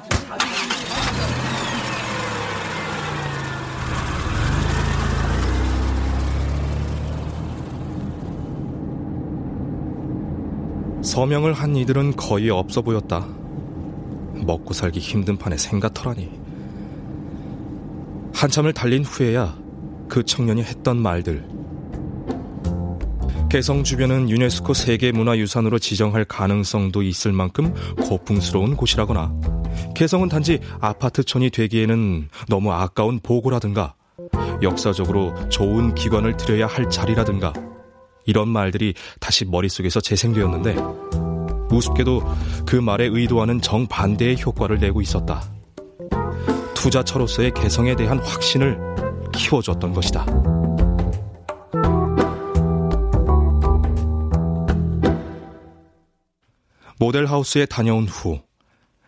서명을 11.08 11.54
한 11.54 11.74
이들은 11.74 12.16
거의 12.16 12.50
없어 12.50 12.82
보였다. 12.82 13.26
먹고 14.34 14.74
살기 14.74 15.00
힘든 15.00 15.38
판에 15.38 15.56
생가터라니. 15.56 16.30
한참을 18.34 18.74
달린 18.74 19.04
후에야 19.04 19.56
그 20.06 20.22
청년이 20.22 20.62
했던 20.62 20.98
말들. 20.98 21.48
개성 23.48 23.84
주변은 23.84 24.28
유네스코 24.28 24.74
세계문화유산으로 24.74 25.78
지정할 25.78 26.26
가능성도 26.26 27.02
있을 27.02 27.32
만큼 27.32 27.72
고풍스러운 28.02 28.76
곳이라거나 28.76 29.32
개성은 29.94 30.28
단지 30.28 30.60
아파트촌이 30.78 31.48
되기에는 31.48 32.28
너무 32.50 32.70
아까운 32.72 33.18
보고라든가 33.18 33.94
역사적으로 34.62 35.34
좋은 35.48 35.94
기관을 35.94 36.36
들여야 36.36 36.66
할 36.66 36.90
자리라든가 36.90 37.54
이런 38.28 38.48
말들이 38.50 38.92
다시 39.20 39.46
머릿속에서 39.46 40.00
재생되었는데 40.02 40.76
우습게도 41.74 42.22
그 42.66 42.76
말의 42.76 43.08
의도와는 43.08 43.62
정반대의 43.62 44.42
효과를 44.42 44.78
내고 44.78 45.00
있었다. 45.00 45.42
투자처로서의 46.74 47.52
개성에 47.54 47.96
대한 47.96 48.18
확신을 48.18 48.78
키워줬던 49.32 49.94
것이다. 49.94 50.26
모델하우스에 56.98 57.64
다녀온 57.64 58.06
후 58.06 58.40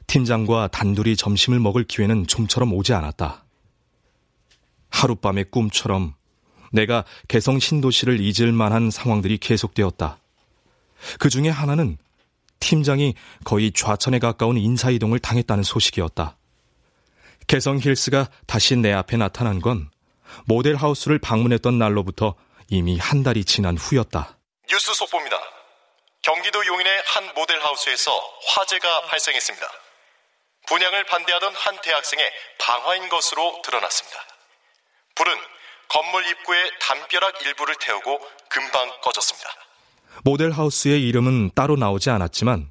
팀장과 0.07 0.68
단둘이 0.68 1.16
점심을 1.16 1.61
먹을 1.61 1.85
기회는 1.85 2.27
좀처럼 2.27 2.73
오지 2.73 2.95
않았다. 2.95 3.45
하룻밤의 4.89 5.51
꿈처럼 5.51 6.14
내가 6.71 7.05
개성 7.29 7.59
신도시를 7.59 8.21
잊을 8.21 8.53
만한 8.53 8.91
상황들이 8.91 9.39
계속되었다. 9.39 10.18
그 11.18 11.29
중에 11.29 11.49
하나는 11.49 11.99
팀장이 12.61 13.14
거의 13.45 13.73
좌천에 13.73 14.18
가까운 14.18 14.57
인사이동을 14.57 15.18
당했다는 15.18 15.64
소식이었다. 15.64 16.37
개성 17.47 17.79
힐스가 17.79 18.29
다시 18.47 18.77
내 18.77 18.93
앞에 18.93 19.16
나타난 19.16 19.61
건 19.61 19.91
모델 20.45 20.77
하우스를 20.77 21.18
방문했던 21.18 21.79
날로부터 21.79 22.35
이미 22.68 22.99
한 22.99 23.23
달이 23.23 23.45
지난 23.45 23.77
후였다. 23.77 24.39
뉴스 24.68 24.95
속보입니다. 24.95 25.37
경기도 26.23 26.64
용인의 26.64 27.03
한 27.07 27.35
모델 27.35 27.61
하우스에서 27.61 28.12
화재가 28.47 29.07
발생했습니다. 29.07 29.66
분양을 30.68 31.05
반대하던 31.07 31.55
한 31.57 31.81
대학생의 31.81 32.31
방화인 32.59 33.09
것으로 33.09 33.61
드러났습니다. 33.64 34.18
불은 35.16 35.37
건물 35.91 36.24
입구의 36.26 36.70
담벼락 36.80 37.43
일부를 37.45 37.74
태우고 37.80 38.20
금방 38.49 38.88
꺼졌습니다. 39.03 39.49
모델하우스의 40.24 41.07
이름은 41.09 41.51
따로 41.55 41.76
나오지 41.76 42.11
않았지만 42.11 42.70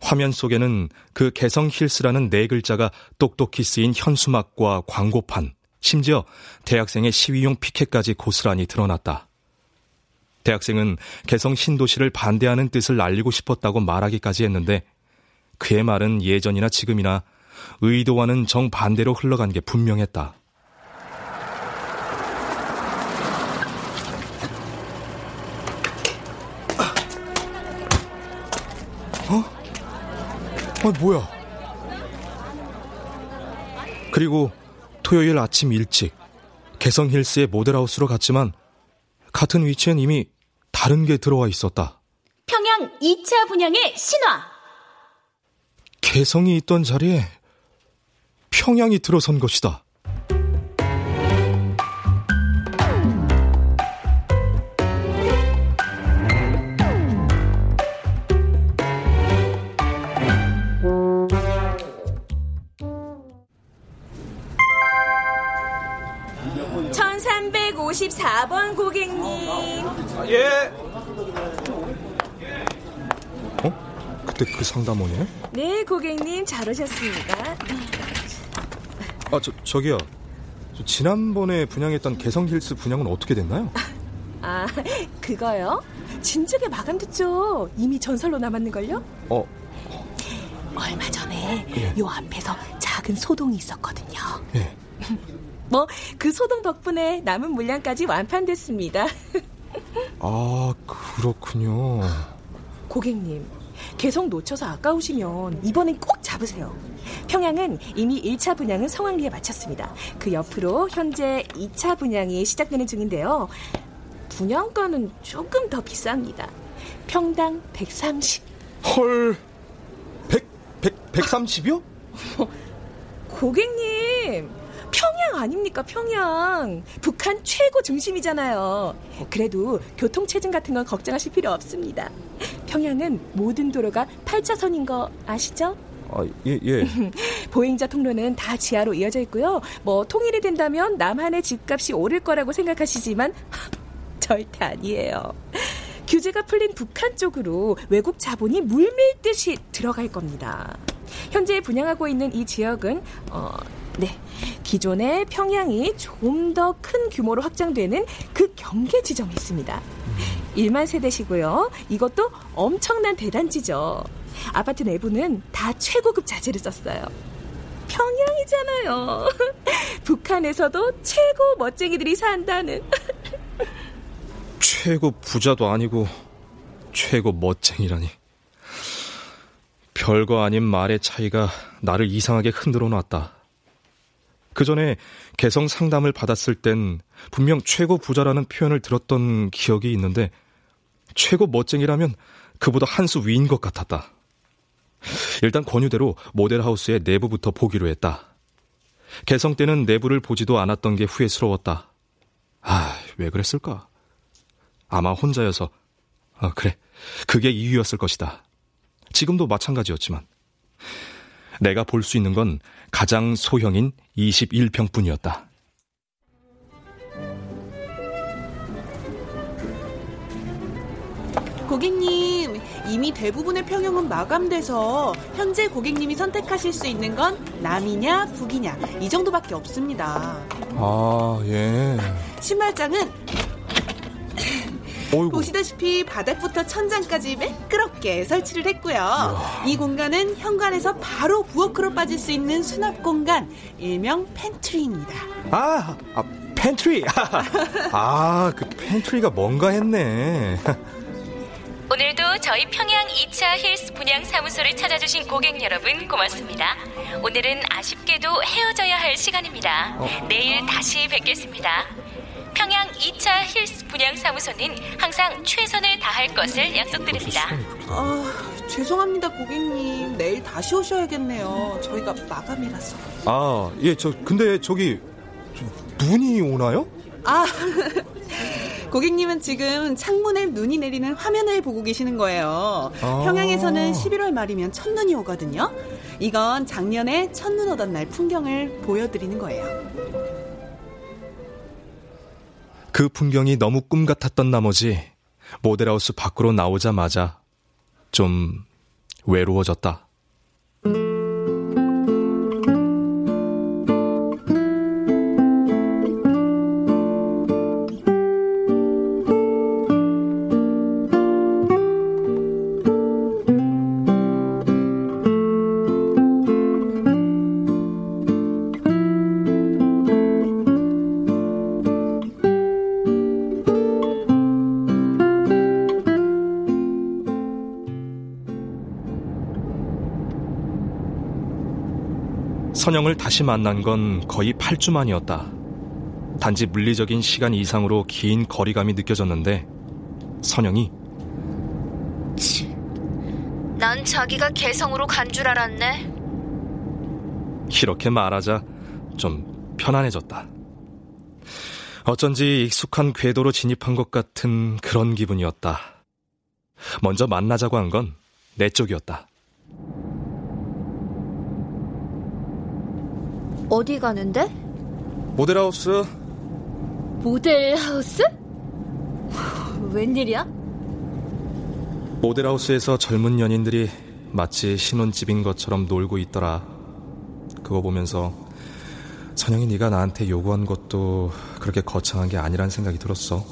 화면 0.00 0.32
속에는 0.32 0.88
그 1.12 1.30
개성 1.32 1.68
힐스라는 1.72 2.30
네 2.30 2.46
글자가 2.46 2.90
똑똑히 3.18 3.62
쓰인 3.62 3.92
현수막과 3.94 4.82
광고판, 4.86 5.54
심지어 5.80 6.24
대학생의 6.64 7.10
시위용 7.10 7.56
피켓까지 7.56 8.14
고스란히 8.14 8.66
드러났다. 8.66 9.28
대학생은 10.44 10.98
개성 11.26 11.54
신도시를 11.54 12.10
반대하는 12.10 12.68
뜻을 12.68 13.00
알리고 13.00 13.30
싶었다고 13.30 13.80
말하기까지 13.80 14.44
했는데 14.44 14.82
그의 15.58 15.82
말은 15.82 16.22
예전이나 16.22 16.68
지금이나 16.68 17.22
의도와는 17.80 18.46
정반대로 18.46 19.14
흘러간 19.14 19.52
게 19.52 19.60
분명했다. 19.60 20.34
어? 30.84 30.88
아, 30.88 30.98
뭐야? 31.00 31.28
그리고 34.12 34.52
토요일 35.02 35.38
아침 35.38 35.72
일찍 35.72 36.14
개성 36.78 37.10
힐스의 37.10 37.46
모델하우스로 37.48 38.06
갔지만 38.06 38.52
같은 39.32 39.64
위치엔 39.64 39.98
이미 39.98 40.28
다른 40.70 41.04
게 41.04 41.16
들어와 41.16 41.48
있었다. 41.48 42.00
평양 42.46 42.98
2차 43.00 43.48
분양의 43.48 43.96
신화. 43.96 44.44
개성이 46.00 46.56
있던 46.58 46.84
자리에 46.84 47.24
평양이 48.50 48.98
들어선 48.98 49.38
것이다. 49.38 49.83
상담원이네? 74.94 75.26
네, 75.52 75.84
고객님 75.84 76.46
잘 76.46 76.68
오셨습니다. 76.68 77.56
아, 79.30 79.40
저, 79.40 79.52
저기요. 79.64 79.98
저 80.76 80.84
지난번에 80.84 81.66
분양했던 81.66 82.18
개성힐스 82.18 82.76
분양은 82.76 83.06
어떻게 83.06 83.34
됐나요? 83.34 83.70
아, 84.42 84.66
그거요? 85.20 85.82
진즉에 86.22 86.68
마감됐죠. 86.68 87.70
이미 87.76 87.98
전설로 87.98 88.38
남았는걸요? 88.38 89.02
어, 89.30 89.46
얼마 90.74 91.10
전에 91.10 91.66
예. 91.76 91.94
요 92.00 92.08
앞에서 92.08 92.54
작은 92.78 93.14
소동이 93.16 93.56
있었거든요. 93.56 94.18
예. 94.56 94.74
뭐 95.70 95.86
그 96.18 96.30
소동 96.32 96.62
덕분에 96.62 97.20
남은 97.20 97.52
물량까지 97.52 98.04
완판됐습니다. 98.06 99.06
아, 100.20 100.74
그렇군요. 100.86 102.00
고객님, 102.88 103.44
개성 103.98 104.28
놓쳐서 104.28 104.66
아까우시면 104.66 105.60
이번엔 105.64 105.98
꼭 106.00 106.18
잡으세요. 106.22 106.74
평양은 107.28 107.78
이미 107.96 108.22
1차 108.22 108.56
분양은 108.56 108.88
성황리에 108.88 109.30
마쳤습니다. 109.30 109.92
그 110.18 110.32
옆으로 110.32 110.88
현재 110.90 111.44
2차 111.50 111.98
분양이 111.98 112.44
시작되는 112.44 112.86
중인데요. 112.86 113.48
분양가는 114.30 115.10
조금 115.22 115.68
더 115.68 115.80
비쌉니다. 115.82 116.48
평당 117.06 117.62
130. 117.72 118.42
헐, 118.96 119.36
100, 120.28 120.46
100, 120.80 121.12
130이요? 121.12 121.82
고객님, 123.28 124.50
평양 124.94 125.42
아닙니까, 125.42 125.82
평양. 125.82 126.82
북한 127.00 127.42
최고 127.42 127.82
중심이잖아요. 127.82 128.94
그래도 129.28 129.80
교통체증 129.98 130.52
같은 130.52 130.72
건 130.74 130.84
걱정하실 130.84 131.32
필요 131.32 131.50
없습니다. 131.50 132.10
평양은 132.66 133.20
모든 133.32 133.72
도로가 133.72 134.06
8차선인 134.24 134.86
거 134.86 135.10
아시죠? 135.26 135.76
아, 136.10 136.24
예, 136.46 136.60
예. 136.62 136.86
보행자 137.50 137.88
통로는 137.88 138.36
다 138.36 138.56
지하로 138.56 138.94
이어져 138.94 139.20
있고요. 139.20 139.60
뭐 139.82 140.04
통일이 140.04 140.40
된다면 140.40 140.96
남한의 140.96 141.42
집값이 141.42 141.92
오를 141.92 142.20
거라고 142.20 142.52
생각하시지만 142.52 143.34
절대 144.20 144.64
아니에요. 144.64 145.34
규제가 146.06 146.42
풀린 146.42 146.72
북한 146.74 147.16
쪽으로 147.16 147.76
외국 147.88 148.18
자본이 148.18 148.60
물밀듯이 148.60 149.56
들어갈 149.72 150.06
겁니다. 150.08 150.76
현재 151.30 151.60
분양하고 151.60 152.08
있는 152.08 152.32
이 152.34 152.44
지역은 152.46 153.02
어, 153.30 153.50
네. 153.98 154.16
기존의 154.64 155.26
평양이 155.26 155.96
좀 155.96 156.52
더 156.54 156.74
큰 156.82 157.08
규모로 157.10 157.42
확장되는 157.42 158.04
그 158.32 158.52
경계 158.56 159.02
지점에 159.02 159.32
있습니다. 159.32 159.80
1만 160.56 160.86
세대시고요. 160.86 161.70
이것도 161.88 162.30
엄청난 162.54 163.16
대단지죠. 163.16 164.02
아파트 164.52 164.82
내부는 164.82 165.42
다 165.52 165.72
최고급 165.78 166.26
자재를 166.26 166.60
썼어요. 166.60 167.04
평양이잖아요. 167.88 169.28
북한에서도 170.04 171.02
최고 171.02 171.56
멋쟁이들이 171.58 172.14
산다는. 172.16 172.82
최고 174.60 175.10
부자도 175.12 175.68
아니고 175.68 176.06
최고 176.92 177.32
멋쟁이라니. 177.32 178.08
별거 179.94 180.42
아닌 180.42 180.62
말의 180.62 181.00
차이가 181.00 181.48
나를 181.80 182.10
이상하게 182.10 182.50
흔들어 182.50 182.88
놨다. 182.88 183.32
그 184.52 184.64
전에 184.64 184.96
개성 185.36 185.66
상담을 185.66 186.12
받았을 186.12 186.54
땐 186.54 187.00
분명 187.30 187.60
최고 187.64 187.98
부자라는 187.98 188.44
표현을 188.46 188.80
들었던 188.80 189.50
기억이 189.50 189.90
있는데 189.92 190.30
최고 191.14 191.46
멋쟁이라면 191.46 192.14
그보다 192.58 192.86
한 192.86 193.06
수 193.06 193.26
위인 193.26 193.48
것 193.48 193.60
같았다. 193.60 194.10
일단 195.42 195.64
권유대로 195.64 196.16
모델하우스의 196.32 197.00
내부부터 197.04 197.50
보기로 197.50 197.88
했다. 197.88 198.34
개성 199.26 199.54
때는 199.54 199.84
내부를 199.84 200.20
보지도 200.20 200.58
않았던 200.58 200.96
게 200.96 201.04
후회스러웠다. 201.04 201.90
아, 202.62 202.96
왜 203.18 203.28
그랬을까? 203.30 203.86
아마 204.88 205.12
혼자여서. 205.12 205.68
아, 206.38 206.52
그래. 206.54 206.76
그게 207.26 207.50
이유였을 207.50 207.98
것이다. 207.98 208.42
지금도 209.14 209.46
마찬가지였지만. 209.46 210.26
내가 211.60 211.84
볼 211.84 212.02
수 212.02 212.16
있는 212.16 212.34
건 212.34 212.58
가장 212.90 213.34
소형인 213.36 213.92
21평뿐이었다. 214.18 215.44
고객님, 221.68 222.60
이미 222.90 223.10
대부분의 223.12 223.64
평형은 223.64 224.08
마감돼서 224.08 225.12
현재 225.34 225.66
고객님이 225.66 226.14
선택하실 226.14 226.72
수 226.72 226.86
있는 226.86 227.16
건 227.16 227.42
남이냐 227.62 228.26
북이냐 228.26 228.76
이 229.00 229.08
정도밖에 229.08 229.54
없습니다. 229.54 230.38
아, 230.76 231.42
예. 231.46 231.96
신발장은 232.40 233.10
어이구. 235.12 235.30
보시다시피 235.30 236.04
바닥부터 236.04 236.66
천장까지 236.66 237.36
매끄럽게 237.36 238.24
설치를 238.24 238.66
했고요. 238.66 239.38
이 239.66 239.76
공간은 239.76 240.36
현관에서 240.36 240.94
바로 240.96 241.42
부엌으로 241.42 241.94
빠질 241.94 242.18
수 242.18 242.32
있는 242.32 242.62
수납 242.62 243.02
공간, 243.02 243.50
일명 243.78 244.26
pantry입니다. 244.34 245.14
아, 245.50 245.96
아 246.14 246.24
팬트리. 246.54 247.04
아, 247.92 248.52
그 248.56 248.68
pantry가 248.68 249.30
뭔가 249.30 249.68
했네. 249.68 250.58
오늘도 251.90 252.38
저희 252.40 252.64
평양 252.70 253.06
2차 253.06 253.56
힐스 253.58 253.92
분양 253.92 254.24
사무소를 254.24 254.74
찾아주신 254.74 255.28
고객 255.28 255.62
여러분 255.62 256.08
고맙습니다. 256.08 256.76
오늘은 257.22 257.60
아쉽게도 257.68 258.42
헤어져야 258.42 258.98
할 258.98 259.16
시간입니다. 259.16 259.98
내일 260.28 260.64
다시 260.66 261.06
뵙겠습니다. 261.08 261.84
평양 262.54 262.86
2차 262.92 263.30
힐스 263.44 263.86
분양 263.86 264.16
사무소는 264.16 264.76
항상 264.98 265.42
최선을 265.44 265.98
다할 265.98 266.28
것을 266.34 266.76
약속드립니다. 266.76 267.48
아, 267.88 268.32
죄송합니다, 268.68 269.28
고객님. 269.30 270.16
내일 270.16 270.42
다시 270.42 270.74
오셔야겠네요. 270.74 271.80
저희가 271.82 272.14
마감이라서. 272.28 272.96
아, 273.26 273.70
예, 273.82 273.94
저, 273.94 274.12
근데 274.24 274.60
저기, 274.60 274.98
저, 275.56 276.06
눈이 276.06 276.40
오나요? 276.40 276.86
아, 277.24 277.44
고객님은 278.90 279.40
지금 279.40 279.96
창문에 279.96 280.46
눈이 280.46 280.78
내리는 280.78 281.12
화면을 281.14 281.60
보고 281.62 281.82
계시는 281.82 282.16
거예요. 282.16 282.92
아. 283.00 283.22
평양에서는 283.24 283.92
11월 283.92 284.30
말이면 284.30 284.70
첫눈이 284.70 285.14
오거든요. 285.16 285.72
이건 286.20 286.64
작년에 286.64 287.32
첫눈 287.32 287.72
오던 287.72 287.92
날 287.92 288.06
풍경을 288.06 288.82
보여드리는 288.82 289.36
거예요. 289.38 289.64
그 292.94 293.08
풍경이 293.08 293.56
너무 293.56 293.80
꿈 293.80 294.06
같았던 294.06 294.52
나머지 294.52 295.02
모델하우스 295.62 296.12
밖으로 296.12 296.52
나오자마자 296.52 297.40
좀 298.12 298.64
외로워졌다. 299.26 300.03
선영을 333.04 333.16
다시 333.16 333.42
만난 333.42 333.82
건 333.82 334.26
거의 334.26 334.54
8주 334.54 334.90
만이었다. 334.90 335.50
단지 336.40 336.64
물리적인 336.64 337.20
시간 337.20 337.52
이상으로 337.52 338.04
긴 338.04 338.46
거리감이 338.48 338.94
느껴졌는데 338.94 339.66
선영이 340.42 340.90
난 343.76 344.04
자기가 344.04 344.50
개성으로 344.50 345.06
간 345.06 345.30
줄 345.30 345.46
알았네. 345.46 346.12
이렇게 347.82 348.08
말하자 348.08 348.64
좀 349.18 349.74
편안해졌다. 349.76 350.46
어쩐지 352.04 352.64
익숙한 352.64 353.12
궤도로 353.12 353.52
진입한 353.52 353.94
것 353.94 354.10
같은 354.10 354.78
그런 354.78 355.14
기분이었다. 355.14 355.78
먼저 357.02 357.26
만나자고 357.26 357.76
한 357.76 357.90
건 357.90 358.14
내 358.56 358.70
쪽이었다. 358.70 359.26
어디 363.74 363.98
가는데? 363.98 364.46
모델하우스 365.36 366.04
모델하우스? 367.22 368.22
웬일이야? 369.92 370.44
모델하우스에서 372.20 372.96
젊은 372.98 373.40
연인들이 373.40 373.90
마치 374.30 374.76
신혼집인 374.76 375.42
것처럼 375.42 375.86
놀고 375.86 376.18
있더라. 376.18 376.62
그거 377.64 377.80
보면서 377.82 378.32
선영이 379.34 379.66
네가 379.66 379.90
나한테 379.90 380.28
요구한 380.28 380.64
것도 380.64 381.32
그렇게 381.60 381.80
거창한 381.80 382.28
게 382.28 382.36
아니란 382.38 382.70
생각이 382.70 382.98
들었어. 382.98 383.44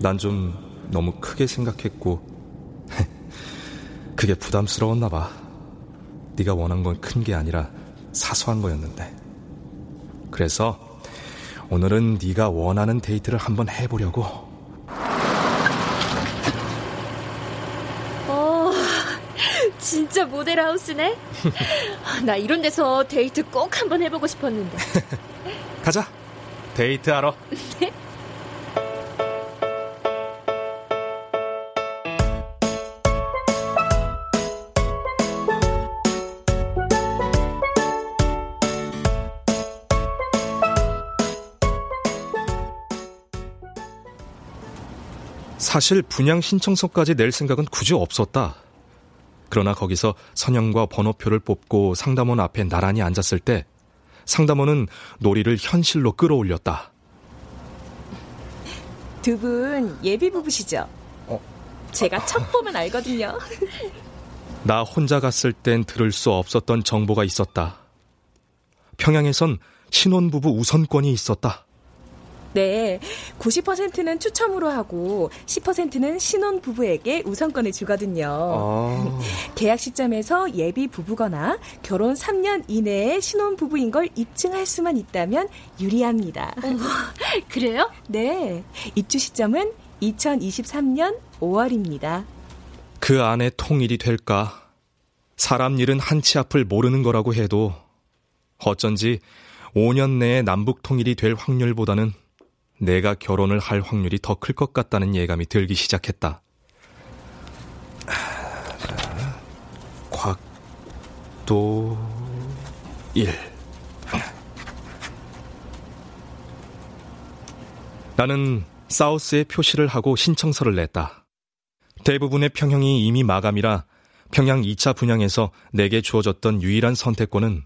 난 0.00 0.16
좀 0.16 0.54
너무 0.92 1.12
크게 1.20 1.48
생각했고 1.48 2.20
그게 4.14 4.34
부담스러웠나 4.34 5.08
봐. 5.08 5.28
네가 6.36 6.54
원한 6.54 6.84
건 6.84 7.00
큰 7.00 7.24
게 7.24 7.34
아니라 7.34 7.68
사소한 8.12 8.62
거였는데. 8.62 9.14
그래서 10.30 10.78
오늘은 11.70 12.18
네가 12.22 12.48
원하는 12.48 13.00
데이트를 13.00 13.38
한번 13.38 13.68
해보려고. 13.68 14.22
어, 18.26 18.70
진짜 19.78 20.24
모델하우스네? 20.24 21.16
나 22.24 22.36
이런 22.36 22.62
데서 22.62 23.04
데이트 23.04 23.44
꼭 23.44 23.80
한번 23.80 24.02
해보고 24.02 24.26
싶었는데. 24.26 24.76
가자. 25.82 26.06
데이트하러. 26.74 27.34
사실 45.68 46.00
분양 46.00 46.40
신청서까지 46.40 47.14
낼 47.14 47.30
생각은 47.30 47.66
굳이 47.66 47.92
없었다. 47.92 48.54
그러나 49.50 49.74
거기서 49.74 50.14
선영과 50.34 50.86
번호표를 50.86 51.40
뽑고 51.40 51.94
상담원 51.94 52.40
앞에 52.40 52.64
나란히 52.64 53.02
앉았을 53.02 53.38
때 53.38 53.66
상담원은 54.24 54.86
놀이를 55.20 55.58
현실로 55.60 56.12
끌어올렸다. 56.12 56.90
두 59.20 59.36
분 59.38 59.98
예비 60.02 60.30
부부시죠? 60.30 60.88
어. 61.26 61.38
제가 61.92 62.24
첫 62.24 62.50
보면 62.50 62.74
알거든요. 62.74 63.38
나 64.64 64.82
혼자 64.82 65.20
갔을 65.20 65.52
땐 65.52 65.84
들을 65.84 66.12
수 66.12 66.32
없었던 66.32 66.82
정보가 66.82 67.24
있었다. 67.24 67.76
평양에선 68.96 69.58
신혼부부 69.90 70.48
우선권이 70.48 71.12
있었다. 71.12 71.66
네, 72.54 72.98
90%는 73.38 74.20
추첨으로 74.20 74.68
하고 74.68 75.30
10%는 75.46 76.18
신혼 76.18 76.60
부부에게 76.60 77.22
우선권을 77.26 77.72
주거든요. 77.72 78.26
아. 78.28 79.20
계약 79.54 79.78
시점에서 79.78 80.54
예비 80.54 80.88
부부거나 80.88 81.58
결혼 81.82 82.14
3년 82.14 82.64
이내에 82.68 83.20
신혼 83.20 83.56
부부인 83.56 83.90
걸 83.90 84.08
입증할 84.14 84.66
수만 84.66 84.96
있다면 84.96 85.48
유리합니다. 85.80 86.54
그래요? 87.48 87.90
네, 88.08 88.64
입주 88.94 89.18
시점은 89.18 89.72
2023년 90.02 91.18
5월입니다. 91.40 92.24
그 93.00 93.22
안에 93.22 93.50
통일이 93.56 93.98
될까? 93.98 94.68
사람 95.36 95.78
일은 95.78 96.00
한치 96.00 96.38
앞을 96.38 96.64
모르는 96.64 97.02
거라고 97.02 97.34
해도 97.34 97.72
어쩐지 98.58 99.20
5년 99.74 100.18
내에 100.18 100.42
남북 100.42 100.82
통일이 100.82 101.14
될 101.14 101.34
확률보다는 101.34 102.12
내가 102.78 103.14
결혼을 103.14 103.58
할 103.58 103.80
확률이 103.80 104.18
더 104.20 104.34
클 104.34 104.54
것 104.54 104.72
같다는 104.72 105.14
예감이 105.14 105.46
들기 105.46 105.74
시작했다. 105.74 106.42
곽도 110.10 111.98
1 113.14 113.28
나는 118.16 118.64
사우스에 118.88 119.44
표시를 119.44 119.86
하고 119.86 120.16
신청서를 120.16 120.74
냈다. 120.74 121.24
대부분의 122.04 122.48
평형이 122.50 123.06
이미 123.06 123.22
마감이라 123.22 123.84
평양 124.32 124.62
2차 124.62 124.96
분양에서 124.96 125.50
내게 125.72 126.00
주어졌던 126.00 126.62
유일한 126.62 126.94
선택권은 126.94 127.64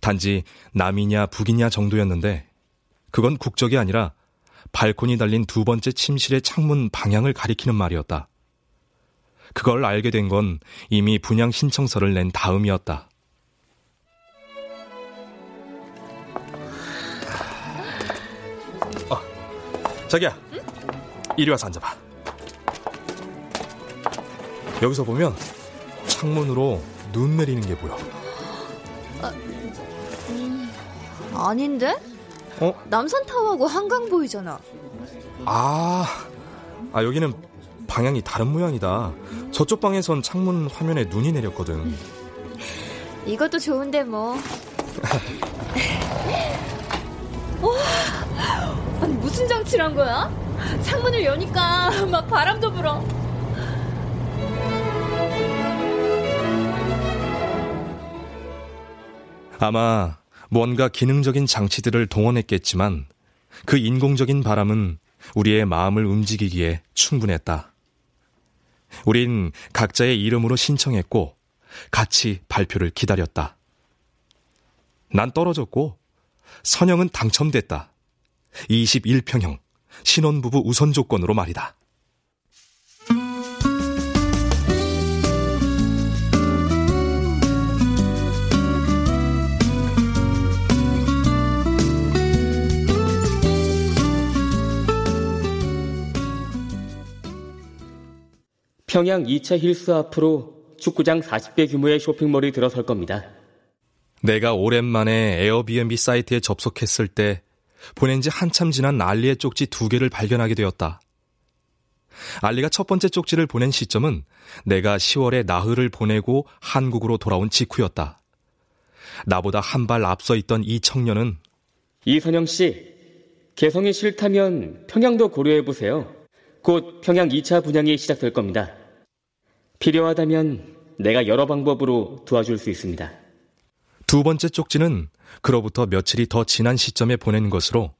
단지 0.00 0.42
남이냐 0.72 1.26
북이냐 1.26 1.68
정도였는데 1.68 2.48
그건 3.10 3.36
국적이 3.36 3.78
아니라 3.78 4.12
발코니 4.72 5.18
달린 5.18 5.44
두 5.44 5.64
번째 5.64 5.92
침실의 5.92 6.42
창문 6.42 6.90
방향을 6.90 7.32
가리키는 7.32 7.74
말이었다. 7.74 8.28
그걸 9.54 9.84
알게 9.84 10.10
된 10.10 10.28
건 10.28 10.60
이미 10.88 11.18
분양 11.18 11.50
신청서를 11.50 12.14
낸 12.14 12.30
다음이었다. 12.32 13.08
어, 19.10 20.08
자기야, 20.08 20.36
응? 20.52 20.60
이리 21.36 21.50
와서 21.50 21.66
앉아봐. 21.66 21.94
여기서 24.82 25.04
보면 25.04 25.34
창문으로 26.06 26.82
눈 27.12 27.36
내리는 27.36 27.60
게 27.66 27.76
보여. 27.76 27.96
아, 29.20 29.28
음, 30.30 30.70
아닌데? 31.34 31.94
어? 32.60 32.74
남산타워하고 32.88 33.66
한강 33.66 34.08
보이잖아. 34.08 34.58
아, 35.44 36.06
아 36.92 37.04
여기는 37.04 37.32
방향이 37.86 38.22
다른 38.22 38.48
모양이다. 38.48 39.12
저쪽 39.50 39.80
방에선 39.80 40.22
창문 40.22 40.68
화면에 40.68 41.04
눈이 41.04 41.32
내렸거든. 41.32 41.94
이것도 43.26 43.58
좋은데 43.58 44.04
뭐. 44.04 44.36
와, 47.60 47.72
아니 49.00 49.14
무슨 49.14 49.46
장치를 49.48 49.84
한 49.84 49.94
거야? 49.94 50.30
창문을 50.82 51.24
여니까 51.24 52.06
막 52.06 52.26
바람도 52.28 52.72
불어. 52.72 53.04
아마 59.58 60.21
뭔가 60.52 60.88
기능적인 60.88 61.46
장치들을 61.46 62.08
동원했겠지만 62.08 63.06
그 63.64 63.78
인공적인 63.78 64.42
바람은 64.42 64.98
우리의 65.34 65.64
마음을 65.64 66.04
움직이기에 66.04 66.82
충분했다. 66.92 67.72
우린 69.06 69.50
각자의 69.72 70.20
이름으로 70.20 70.56
신청했고 70.56 71.34
같이 71.90 72.40
발표를 72.48 72.90
기다렸다. 72.90 73.56
난 75.10 75.32
떨어졌고 75.32 75.96
선영은 76.64 77.08
당첨됐다. 77.08 77.90
21평형 78.68 79.58
신혼부부 80.04 80.64
우선 80.66 80.92
조건으로 80.92 81.32
말이다. 81.32 81.76
평양 98.92 99.24
2차 99.24 99.58
힐스 99.58 99.90
앞으로 99.90 100.54
축구장 100.78 101.22
40개 101.22 101.70
규모의 101.70 101.98
쇼핑몰이 101.98 102.52
들어설 102.52 102.84
겁니다. 102.84 103.24
내가 104.20 104.52
오랜만에 104.52 105.42
에어비앤비 105.42 105.96
사이트에 105.96 106.40
접속했을 106.40 107.08
때 107.08 107.40
보낸 107.94 108.20
지 108.20 108.28
한참 108.28 108.70
지난 108.70 109.00
알리의 109.00 109.38
쪽지 109.38 109.68
두 109.68 109.88
개를 109.88 110.10
발견하게 110.10 110.54
되었다. 110.54 111.00
알리가 112.42 112.68
첫 112.68 112.86
번째 112.86 113.08
쪽지를 113.08 113.46
보낸 113.46 113.70
시점은 113.70 114.24
내가 114.66 114.98
10월에 114.98 115.46
나흘을 115.46 115.88
보내고 115.88 116.46
한국으로 116.60 117.16
돌아온 117.16 117.48
직후였다. 117.48 118.20
나보다 119.24 119.60
한 119.60 119.86
발 119.86 120.04
앞서 120.04 120.36
있던 120.36 120.64
이 120.66 120.80
청년은 120.80 121.38
이선영 122.04 122.44
씨, 122.44 122.92
개성이 123.56 123.94
싫다면 123.94 124.84
평양도 124.86 125.28
고려해 125.28 125.64
보세요. 125.64 126.14
곧 126.60 127.00
평양 127.00 127.30
2차 127.30 127.64
분양이 127.64 127.96
시작될 127.96 128.34
겁니다. 128.34 128.81
필요하다면 129.82 130.76
내가 131.00 131.26
여러 131.26 131.44
방법으로 131.46 132.24
도와줄 132.24 132.56
수 132.56 132.70
있습니다. 132.70 133.10
두 134.06 134.22
번째 134.22 134.48
쪽지는 134.48 135.08
그로부터 135.40 135.86
며칠이 135.86 136.28
더 136.28 136.44
지난 136.44 136.76
시점에 136.76 137.16
보낸 137.16 137.50
것으로 137.50 137.92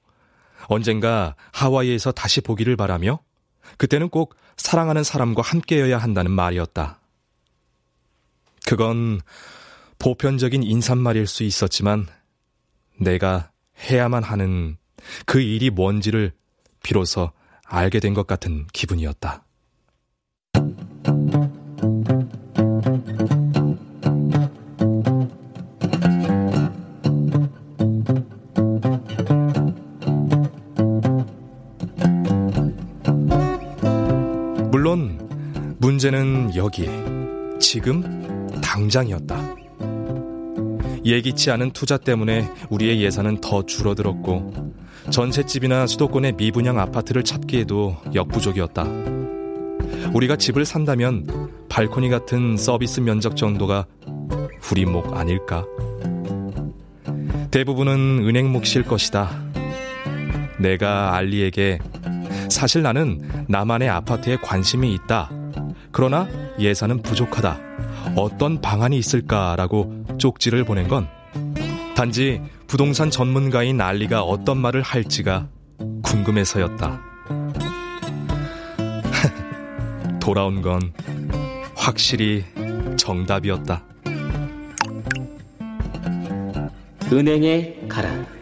언젠가 0.68 1.35
하와이에서 1.53 2.12
다시 2.12 2.41
보기를 2.41 2.76
바라며 2.76 3.18
그때는 3.78 4.11
꼭 4.11 4.37
사랑하는 4.57 5.03
사람과 5.03 5.43
함께여야 5.43 5.99
한다는 5.99 6.30
말이었다. 6.30 7.01
그건 8.64 9.20
보편적인 9.99 10.62
인사말일 10.62 11.26
수 11.26 11.43
있었지만 11.43 12.07
내가 13.01 13.51
해야만 13.91 14.22
하는 14.22 14.76
그 15.26 15.41
일이 15.41 15.70
뭔지를 15.70 16.33
비로소 16.85 17.33
알게 17.64 17.99
된 17.99 18.14
것 18.14 18.28
같은 18.28 18.68
기분이었다. 18.72 19.45
문제는 36.03 36.57
여기, 36.57 36.89
지금, 37.61 38.49
당장이었다. 38.61 39.55
예기치 41.05 41.53
않은 41.53 41.71
투자 41.71 41.97
때문에 41.97 42.49
우리의 42.71 43.01
예산은 43.03 43.41
더 43.41 43.65
줄어들었고 43.65 44.73
전셋집이나 45.11 45.87
수도권의 45.87 46.33
미분양 46.33 46.81
아파트를 46.81 47.23
찾기에도 47.23 47.99
역부족이었다. 48.13 48.85
우리가 50.13 50.35
집을 50.35 50.65
산다면 50.65 51.29
발코니 51.69 52.09
같은 52.09 52.57
서비스 52.57 52.99
면적 52.99 53.37
정도가 53.37 53.87
우리 54.73 54.85
목 54.85 55.17
아닐까? 55.17 55.65
대부분은 57.53 58.25
은행 58.27 58.51
몫일 58.51 58.83
것이다. 58.83 59.31
내가 60.59 61.15
알리에게 61.15 61.79
사실 62.51 62.83
나는 62.83 63.23
나만의 63.47 63.89
아파트에 63.89 64.39
관심이 64.39 64.93
있다. 64.95 65.41
그러나 65.93 66.26
예산은 66.59 67.03
부족하다. 67.03 67.61
어떤 68.16 68.61
방안이 68.61 68.97
있을까라고 68.97 70.05
쪽지를 70.18 70.64
보낸 70.64 70.88
건 70.88 71.09
단지 71.95 72.40
부동산 72.66 73.11
전문가인 73.11 73.80
알리가 73.80 74.22
어떤 74.22 74.59
말을 74.59 74.82
할지가 74.82 75.49
궁금해서였다. 76.03 77.01
돌아온 80.20 80.62
건 80.62 80.93
확실히 81.76 82.45
정답이었다. 82.97 83.84
은행에 87.12 87.76
가라. 87.88 88.41